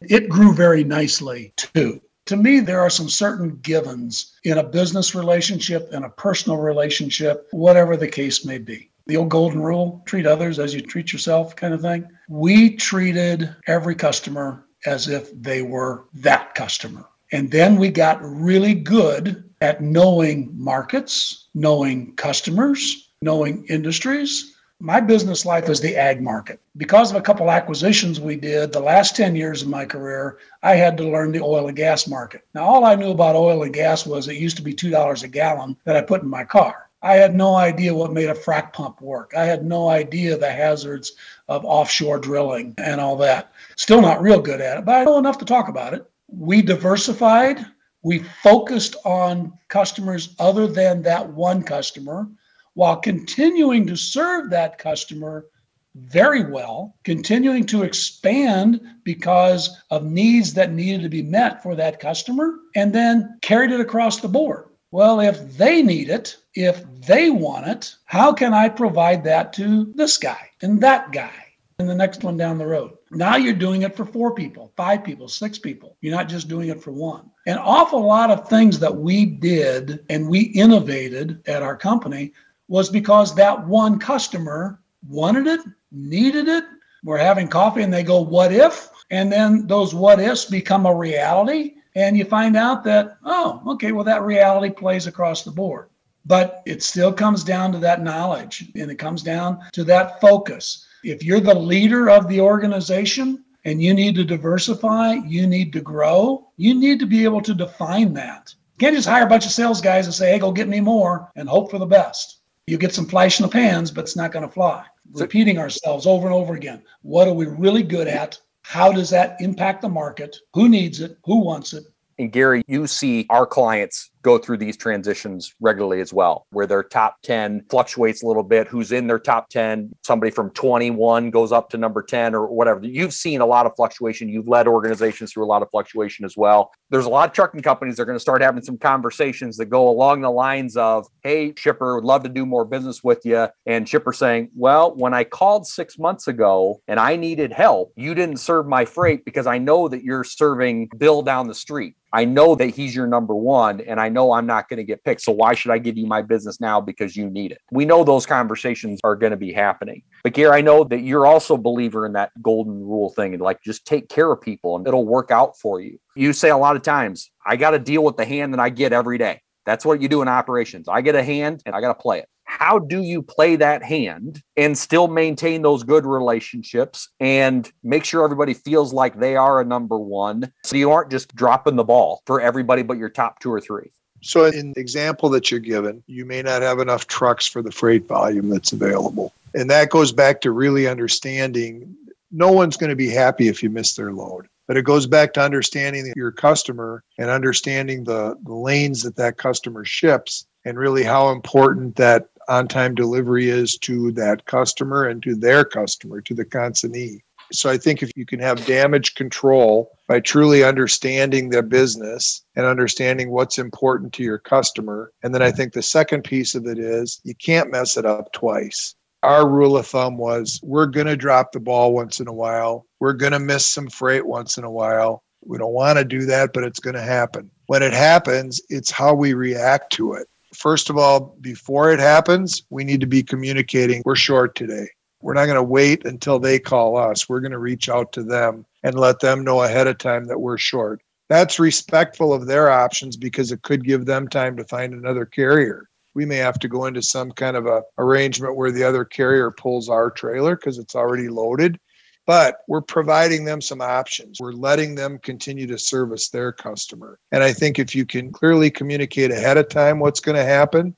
It 0.00 0.30
grew 0.30 0.54
very 0.54 0.82
nicely 0.82 1.52
too. 1.56 2.00
To 2.26 2.36
me, 2.36 2.60
there 2.60 2.80
are 2.80 2.90
some 2.90 3.08
certain 3.08 3.58
givens 3.62 4.38
in 4.44 4.58
a 4.58 4.62
business 4.62 5.14
relationship 5.14 5.88
and 5.92 6.04
a 6.04 6.10
personal 6.10 6.58
relationship, 6.58 7.48
whatever 7.50 7.96
the 7.96 8.08
case 8.08 8.46
may 8.46 8.58
be. 8.58 8.91
The 9.06 9.16
old 9.16 9.30
golden 9.30 9.60
rule 9.60 10.02
treat 10.06 10.26
others 10.26 10.58
as 10.58 10.74
you 10.74 10.80
treat 10.80 11.12
yourself 11.12 11.56
kind 11.56 11.74
of 11.74 11.80
thing. 11.80 12.08
We 12.28 12.76
treated 12.76 13.54
every 13.66 13.94
customer 13.94 14.66
as 14.86 15.08
if 15.08 15.30
they 15.40 15.62
were 15.62 16.04
that 16.14 16.54
customer. 16.54 17.06
And 17.32 17.50
then 17.50 17.76
we 17.76 17.88
got 17.88 18.20
really 18.22 18.74
good 18.74 19.48
at 19.60 19.80
knowing 19.80 20.50
markets, 20.52 21.48
knowing 21.54 22.14
customers, 22.16 23.10
knowing 23.22 23.64
industries, 23.68 24.52
my 24.82 24.98
business 24.98 25.46
life 25.46 25.68
is 25.68 25.80
the 25.80 25.94
ag 25.94 26.20
market. 26.20 26.60
Because 26.76 27.12
of 27.12 27.16
a 27.16 27.20
couple 27.20 27.52
acquisitions 27.52 28.18
we 28.18 28.34
did 28.34 28.72
the 28.72 28.80
last 28.80 29.14
10 29.14 29.36
years 29.36 29.62
of 29.62 29.68
my 29.68 29.84
career, 29.84 30.38
I 30.64 30.74
had 30.74 30.96
to 30.96 31.08
learn 31.08 31.30
the 31.30 31.40
oil 31.40 31.68
and 31.68 31.76
gas 31.76 32.08
market. 32.08 32.44
Now, 32.52 32.64
all 32.64 32.84
I 32.84 32.96
knew 32.96 33.12
about 33.12 33.36
oil 33.36 33.62
and 33.62 33.72
gas 33.72 34.04
was 34.04 34.26
it 34.26 34.38
used 34.38 34.56
to 34.56 34.62
be 34.62 34.74
$2 34.74 35.22
a 35.22 35.28
gallon 35.28 35.76
that 35.84 35.96
I 35.96 36.02
put 36.02 36.22
in 36.22 36.28
my 36.28 36.42
car. 36.42 36.90
I 37.02 37.14
had 37.14 37.34
no 37.34 37.56
idea 37.56 37.94
what 37.94 38.12
made 38.12 38.30
a 38.30 38.34
frac 38.34 38.72
pump 38.72 39.00
work. 39.00 39.32
I 39.36 39.44
had 39.44 39.64
no 39.64 39.88
idea 39.88 40.36
the 40.36 40.52
hazards 40.52 41.12
of 41.48 41.64
offshore 41.64 42.18
drilling 42.18 42.74
and 42.78 43.00
all 43.00 43.16
that. 43.16 43.52
Still 43.76 44.00
not 44.00 44.22
real 44.22 44.40
good 44.40 44.60
at 44.60 44.78
it, 44.78 44.84
but 44.84 44.94
I 44.94 45.04
know 45.04 45.18
enough 45.18 45.38
to 45.38 45.44
talk 45.44 45.68
about 45.68 45.94
it. 45.94 46.08
We 46.28 46.62
diversified. 46.62 47.66
We 48.02 48.20
focused 48.20 48.96
on 49.04 49.52
customers 49.68 50.34
other 50.38 50.66
than 50.66 51.02
that 51.02 51.28
one 51.28 51.62
customer 51.62 52.28
while 52.74 52.96
continuing 52.96 53.86
to 53.86 53.96
serve 53.96 54.50
that 54.50 54.78
customer 54.78 55.46
very 55.94 56.50
well, 56.50 56.96
continuing 57.04 57.66
to 57.66 57.82
expand 57.82 58.80
because 59.04 59.82
of 59.90 60.04
needs 60.04 60.54
that 60.54 60.72
needed 60.72 61.02
to 61.02 61.08
be 61.08 61.22
met 61.22 61.62
for 61.62 61.74
that 61.74 62.00
customer, 62.00 62.60
and 62.74 62.94
then 62.94 63.38
carried 63.42 63.72
it 63.72 63.80
across 63.80 64.20
the 64.20 64.28
board. 64.28 64.68
Well, 64.90 65.20
if 65.20 65.56
they 65.58 65.82
need 65.82 66.08
it, 66.08 66.36
if 66.54 66.84
they 67.06 67.30
want 67.30 67.66
it, 67.66 67.96
how 68.04 68.32
can 68.32 68.52
I 68.52 68.68
provide 68.68 69.24
that 69.24 69.52
to 69.54 69.92
this 69.94 70.16
guy 70.16 70.50
and 70.60 70.80
that 70.80 71.12
guy 71.12 71.32
and 71.78 71.88
the 71.88 71.94
next 71.94 72.24
one 72.24 72.36
down 72.36 72.58
the 72.58 72.66
road? 72.66 72.96
Now 73.10 73.36
you're 73.36 73.54
doing 73.54 73.82
it 73.82 73.96
for 73.96 74.04
four 74.04 74.34
people, 74.34 74.72
five 74.76 75.04
people, 75.04 75.28
six 75.28 75.58
people. 75.58 75.96
You're 76.00 76.14
not 76.14 76.28
just 76.28 76.48
doing 76.48 76.68
it 76.68 76.82
for 76.82 76.92
one. 76.92 77.30
An 77.46 77.58
awful 77.58 78.04
lot 78.04 78.30
of 78.30 78.48
things 78.48 78.78
that 78.80 78.94
we 78.94 79.24
did 79.26 80.04
and 80.08 80.28
we 80.28 80.40
innovated 80.40 81.42
at 81.46 81.62
our 81.62 81.76
company 81.76 82.32
was 82.68 82.88
because 82.88 83.34
that 83.34 83.66
one 83.66 83.98
customer 83.98 84.80
wanted 85.08 85.46
it, 85.46 85.60
needed 85.90 86.48
it. 86.48 86.64
We're 87.04 87.18
having 87.18 87.48
coffee 87.48 87.82
and 87.82 87.92
they 87.92 88.02
go, 88.02 88.20
What 88.20 88.52
if? 88.52 88.88
And 89.10 89.30
then 89.30 89.66
those 89.66 89.94
what 89.94 90.20
ifs 90.20 90.46
become 90.46 90.86
a 90.86 90.94
reality. 90.94 91.74
And 91.94 92.16
you 92.16 92.24
find 92.24 92.56
out 92.56 92.84
that, 92.84 93.18
oh, 93.24 93.62
okay, 93.74 93.92
well, 93.92 94.04
that 94.04 94.22
reality 94.22 94.72
plays 94.72 95.06
across 95.06 95.44
the 95.44 95.50
board. 95.50 95.90
But 96.24 96.62
it 96.66 96.82
still 96.82 97.12
comes 97.12 97.42
down 97.44 97.72
to 97.72 97.78
that 97.78 98.02
knowledge 98.02 98.70
and 98.74 98.90
it 98.90 98.96
comes 98.96 99.22
down 99.22 99.60
to 99.72 99.84
that 99.84 100.20
focus. 100.20 100.86
If 101.02 101.24
you're 101.24 101.40
the 101.40 101.54
leader 101.54 102.08
of 102.08 102.28
the 102.28 102.40
organization 102.40 103.44
and 103.64 103.82
you 103.82 103.92
need 103.92 104.14
to 104.16 104.24
diversify, 104.24 105.14
you 105.26 105.46
need 105.46 105.72
to 105.72 105.80
grow, 105.80 106.48
you 106.56 106.74
need 106.74 107.00
to 107.00 107.06
be 107.06 107.24
able 107.24 107.42
to 107.42 107.54
define 107.54 108.14
that. 108.14 108.54
You 108.74 108.86
can't 108.86 108.96
just 108.96 109.08
hire 109.08 109.26
a 109.26 109.28
bunch 109.28 109.46
of 109.46 109.52
sales 109.52 109.80
guys 109.80 110.06
and 110.06 110.14
say, 110.14 110.32
hey, 110.32 110.38
go 110.38 110.52
get 110.52 110.68
me 110.68 110.80
more 110.80 111.30
and 111.36 111.48
hope 111.48 111.70
for 111.70 111.78
the 111.78 111.86
best 111.86 112.42
you 112.66 112.78
get 112.78 112.94
some 112.94 113.06
flash 113.06 113.40
in 113.40 113.44
the 113.44 113.52
pans, 113.52 113.90
but 113.90 114.02
it's 114.02 114.16
not 114.16 114.32
going 114.32 114.46
to 114.46 114.52
fly. 114.52 114.84
Repeating 115.12 115.58
ourselves 115.58 116.06
over 116.06 116.26
and 116.26 116.34
over 116.34 116.54
again. 116.54 116.82
What 117.02 117.28
are 117.28 117.34
we 117.34 117.46
really 117.46 117.82
good 117.82 118.06
at? 118.06 118.38
How 118.62 118.92
does 118.92 119.10
that 119.10 119.36
impact 119.40 119.82
the 119.82 119.88
market? 119.88 120.36
Who 120.54 120.68
needs 120.68 121.00
it? 121.00 121.18
Who 121.24 121.44
wants 121.44 121.72
it? 121.72 121.84
And 122.18 122.32
Gary, 122.32 122.62
you 122.68 122.86
see 122.86 123.26
our 123.28 123.46
clients 123.46 124.10
go 124.22 124.38
through 124.38 124.56
these 124.56 124.76
transitions 124.76 125.54
regularly 125.60 126.00
as 126.00 126.12
well, 126.12 126.46
where 126.50 126.66
their 126.66 126.82
top 126.82 127.16
10 127.22 127.64
fluctuates 127.68 128.22
a 128.22 128.26
little 128.26 128.42
bit. 128.42 128.68
Who's 128.68 128.92
in 128.92 129.06
their 129.06 129.18
top 129.18 129.48
10? 129.50 129.92
Somebody 130.02 130.30
from 130.30 130.50
21 130.50 131.30
goes 131.30 131.52
up 131.52 131.70
to 131.70 131.78
number 131.78 132.02
10 132.02 132.34
or 132.34 132.46
whatever. 132.46 132.80
You've 132.82 133.12
seen 133.12 133.40
a 133.40 133.46
lot 133.46 133.66
of 133.66 133.72
fluctuation. 133.76 134.28
You've 134.28 134.48
led 134.48 134.66
organizations 134.66 135.32
through 135.32 135.44
a 135.44 135.46
lot 135.46 135.62
of 135.62 135.70
fluctuation 135.70 136.24
as 136.24 136.36
well. 136.36 136.70
There's 136.90 137.06
a 137.06 137.10
lot 137.10 137.28
of 137.28 137.34
trucking 137.34 137.62
companies 137.62 137.96
that 137.96 138.02
are 138.02 138.06
going 138.06 138.16
to 138.16 138.20
start 138.20 138.42
having 138.42 138.62
some 138.62 138.78
conversations 138.78 139.56
that 139.56 139.66
go 139.66 139.88
along 139.88 140.20
the 140.20 140.30
lines 140.30 140.76
of, 140.76 141.06
Hey, 141.22 141.52
shipper, 141.56 141.96
would 141.96 142.04
love 142.04 142.22
to 142.22 142.28
do 142.28 142.46
more 142.46 142.64
business 142.64 143.02
with 143.02 143.20
you. 143.24 143.48
And 143.66 143.88
shipper 143.88 144.12
saying, 144.12 144.50
Well, 144.54 144.94
when 144.94 145.14
I 145.14 145.24
called 145.24 145.66
six 145.66 145.98
months 145.98 146.28
ago 146.28 146.80
and 146.86 147.00
I 147.00 147.16
needed 147.16 147.52
help, 147.52 147.92
you 147.96 148.14
didn't 148.14 148.38
serve 148.38 148.66
my 148.66 148.84
freight 148.84 149.24
because 149.24 149.46
I 149.46 149.58
know 149.58 149.88
that 149.88 150.04
you're 150.04 150.24
serving 150.24 150.90
Bill 150.96 151.22
down 151.22 151.48
the 151.48 151.54
street. 151.54 151.96
I 152.12 152.24
know 152.24 152.54
that 152.54 152.66
he's 152.66 152.94
your 152.94 153.06
number 153.06 153.34
one 153.34 153.80
and 153.80 154.00
I 154.00 154.08
know 154.08 154.32
I'm 154.32 154.46
not 154.46 154.68
going 154.68 154.78
to 154.78 154.84
get 154.84 155.02
picked. 155.04 155.22
So 155.22 155.32
why 155.32 155.54
should 155.54 155.70
I 155.70 155.78
give 155.78 155.96
you 155.96 156.06
my 156.06 156.22
business 156.22 156.60
now 156.60 156.80
because 156.80 157.16
you 157.16 157.30
need 157.30 157.52
it? 157.52 157.58
We 157.70 157.84
know 157.84 158.04
those 158.04 158.26
conversations 158.26 159.00
are 159.02 159.16
going 159.16 159.30
to 159.30 159.36
be 159.36 159.52
happening. 159.52 160.02
But 160.22 160.34
Gary, 160.34 160.58
I 160.58 160.60
know 160.60 160.84
that 160.84 161.00
you're 161.00 161.26
also 161.26 161.54
a 161.54 161.58
believer 161.58 162.04
in 162.04 162.12
that 162.12 162.30
golden 162.42 162.74
rule 162.74 163.10
thing 163.10 163.32
and 163.32 163.42
like 163.42 163.62
just 163.62 163.86
take 163.86 164.08
care 164.08 164.30
of 164.30 164.40
people 164.40 164.76
and 164.76 164.86
it'll 164.86 165.06
work 165.06 165.30
out 165.30 165.58
for 165.58 165.80
you. 165.80 165.98
You 166.14 166.32
say 166.32 166.50
a 166.50 166.56
lot 166.56 166.76
of 166.76 166.82
times, 166.82 167.30
I 167.46 167.56
got 167.56 167.70
to 167.70 167.78
deal 167.78 168.04
with 168.04 168.16
the 168.16 168.24
hand 168.24 168.52
that 168.52 168.60
I 168.60 168.68
get 168.68 168.92
every 168.92 169.18
day. 169.18 169.40
That's 169.64 169.84
what 169.84 170.00
you 170.00 170.08
do 170.08 170.22
in 170.22 170.28
operations. 170.28 170.88
I 170.88 171.00
get 171.00 171.14
a 171.14 171.22
hand 171.22 171.62
and 171.66 171.74
I 171.74 171.80
got 171.80 171.88
to 171.88 172.00
play 172.00 172.18
it. 172.18 172.28
How 172.44 172.78
do 172.78 173.02
you 173.02 173.22
play 173.22 173.56
that 173.56 173.82
hand 173.82 174.42
and 174.56 174.76
still 174.76 175.08
maintain 175.08 175.62
those 175.62 175.84
good 175.84 176.04
relationships 176.04 177.08
and 177.18 177.70
make 177.82 178.04
sure 178.04 178.24
everybody 178.24 178.52
feels 178.52 178.92
like 178.92 179.18
they 179.18 179.36
are 179.36 179.60
a 179.60 179.64
number 179.64 179.98
one 179.98 180.52
so 180.64 180.76
you 180.76 180.90
aren't 180.90 181.10
just 181.10 181.34
dropping 181.34 181.76
the 181.76 181.84
ball 181.84 182.22
for 182.26 182.40
everybody 182.40 182.82
but 182.82 182.98
your 182.98 183.08
top 183.08 183.40
two 183.40 183.50
or 183.50 183.60
three? 183.60 183.90
So 184.22 184.44
in 184.44 184.72
the 184.74 184.80
example 184.80 185.28
that 185.30 185.50
you're 185.50 185.60
given 185.60 186.02
you 186.06 186.24
may 186.24 186.42
not 186.42 186.62
have 186.62 186.78
enough 186.78 187.06
trucks 187.06 187.46
for 187.46 187.62
the 187.62 187.72
freight 187.72 188.06
volume 188.06 188.50
that's 188.50 188.72
available. 188.72 189.32
And 189.54 189.70
that 189.70 189.90
goes 189.90 190.12
back 190.12 190.40
to 190.42 190.50
really 190.50 190.86
understanding 190.86 191.96
no 192.30 192.50
one's 192.50 192.76
going 192.76 192.90
to 192.90 192.96
be 192.96 193.08
happy 193.08 193.48
if 193.48 193.62
you 193.62 193.70
miss 193.70 193.94
their 193.94 194.12
load 194.12 194.46
but 194.66 194.76
it 194.76 194.82
goes 194.82 195.06
back 195.06 195.32
to 195.34 195.40
understanding 195.40 196.12
your 196.16 196.32
customer 196.32 197.04
and 197.18 197.30
understanding 197.30 198.04
the, 198.04 198.36
the 198.44 198.54
lanes 198.54 199.02
that 199.02 199.16
that 199.16 199.38
customer 199.38 199.84
ships 199.84 200.46
and 200.64 200.78
really 200.78 201.02
how 201.02 201.30
important 201.30 201.96
that 201.96 202.28
on 202.48 202.68
time 202.68 202.94
delivery 202.94 203.48
is 203.48 203.76
to 203.78 204.12
that 204.12 204.44
customer 204.46 205.04
and 205.04 205.22
to 205.22 205.34
their 205.34 205.64
customer, 205.64 206.20
to 206.20 206.34
the 206.34 206.44
consignee. 206.44 207.22
So 207.52 207.68
I 207.68 207.76
think 207.76 208.02
if 208.02 208.10
you 208.16 208.24
can 208.24 208.40
have 208.40 208.64
damage 208.64 209.14
control 209.14 209.98
by 210.08 210.20
truly 210.20 210.64
understanding 210.64 211.50
the 211.50 211.62
business 211.62 212.42
and 212.56 212.64
understanding 212.64 213.30
what's 213.30 213.58
important 213.58 214.12
to 214.14 214.22
your 214.22 214.38
customer. 214.38 215.12
And 215.22 215.34
then 215.34 215.42
I 215.42 215.50
think 215.50 215.72
the 215.72 215.82
second 215.82 216.24
piece 216.24 216.54
of 216.54 216.66
it 216.66 216.78
is 216.78 217.20
you 217.24 217.34
can't 217.34 217.70
mess 217.70 217.96
it 217.96 218.06
up 218.06 218.32
twice. 218.32 218.94
Our 219.22 219.48
rule 219.48 219.76
of 219.76 219.86
thumb 219.86 220.16
was 220.16 220.58
we're 220.64 220.86
going 220.86 221.06
to 221.06 221.16
drop 221.16 221.52
the 221.52 221.60
ball 221.60 221.94
once 221.94 222.18
in 222.18 222.26
a 222.26 222.32
while. 222.32 222.86
We're 222.98 223.12
going 223.12 223.32
to 223.32 223.38
miss 223.38 223.64
some 223.64 223.88
freight 223.88 224.26
once 224.26 224.58
in 224.58 224.64
a 224.64 224.70
while. 224.70 225.22
We 225.44 225.58
don't 225.58 225.72
want 225.72 225.98
to 225.98 226.04
do 226.04 226.26
that, 226.26 226.52
but 226.52 226.64
it's 226.64 226.80
going 226.80 226.94
to 226.94 227.02
happen. 227.02 227.50
When 227.66 227.82
it 227.82 227.92
happens, 227.92 228.60
it's 228.68 228.90
how 228.90 229.14
we 229.14 229.34
react 229.34 229.92
to 229.94 230.14
it. 230.14 230.26
First 230.54 230.90
of 230.90 230.98
all, 230.98 231.36
before 231.40 231.92
it 231.92 232.00
happens, 232.00 232.64
we 232.70 232.84
need 232.84 233.00
to 233.00 233.06
be 233.06 233.22
communicating 233.22 234.02
we're 234.04 234.16
short 234.16 234.54
today. 234.54 234.88
We're 235.20 235.34
not 235.34 235.46
going 235.46 235.56
to 235.56 235.62
wait 235.62 236.04
until 236.04 236.40
they 236.40 236.58
call 236.58 236.96
us. 236.96 237.28
We're 237.28 237.40
going 237.40 237.52
to 237.52 237.58
reach 237.58 237.88
out 237.88 238.12
to 238.14 238.24
them 238.24 238.66
and 238.82 238.98
let 238.98 239.20
them 239.20 239.44
know 239.44 239.62
ahead 239.62 239.86
of 239.86 239.98
time 239.98 240.24
that 240.26 240.40
we're 240.40 240.58
short. 240.58 241.00
That's 241.28 241.60
respectful 241.60 242.34
of 242.34 242.46
their 242.46 242.70
options 242.70 243.16
because 243.16 243.52
it 243.52 243.62
could 243.62 243.84
give 243.84 244.04
them 244.04 244.28
time 244.28 244.56
to 244.56 244.64
find 244.64 244.92
another 244.92 245.24
carrier. 245.24 245.88
We 246.14 246.26
may 246.26 246.36
have 246.36 246.58
to 246.60 246.68
go 246.68 246.86
into 246.86 247.02
some 247.02 247.32
kind 247.32 247.56
of 247.56 247.66
a 247.66 247.82
arrangement 247.98 248.56
where 248.56 248.70
the 248.70 248.84
other 248.84 249.04
carrier 249.04 249.50
pulls 249.50 249.88
our 249.88 250.10
trailer 250.10 250.56
because 250.56 250.78
it's 250.78 250.94
already 250.94 251.28
loaded 251.28 251.78
but 252.26 252.58
we're 252.68 252.82
providing 252.82 253.44
them 253.44 253.60
some 253.60 253.80
options. 253.80 254.38
We're 254.40 254.52
letting 254.52 254.94
them 254.94 255.18
continue 255.18 255.66
to 255.66 255.78
service 255.78 256.28
their 256.28 256.52
customer. 256.52 257.18
And 257.32 257.42
I 257.42 257.52
think 257.52 257.78
if 257.78 257.94
you 257.94 258.06
can 258.06 258.32
clearly 258.32 258.70
communicate 258.70 259.30
ahead 259.30 259.58
of 259.58 259.68
time 259.68 259.98
what's 259.98 260.20
going 260.20 260.36
to 260.36 260.44
happen, 260.44 260.96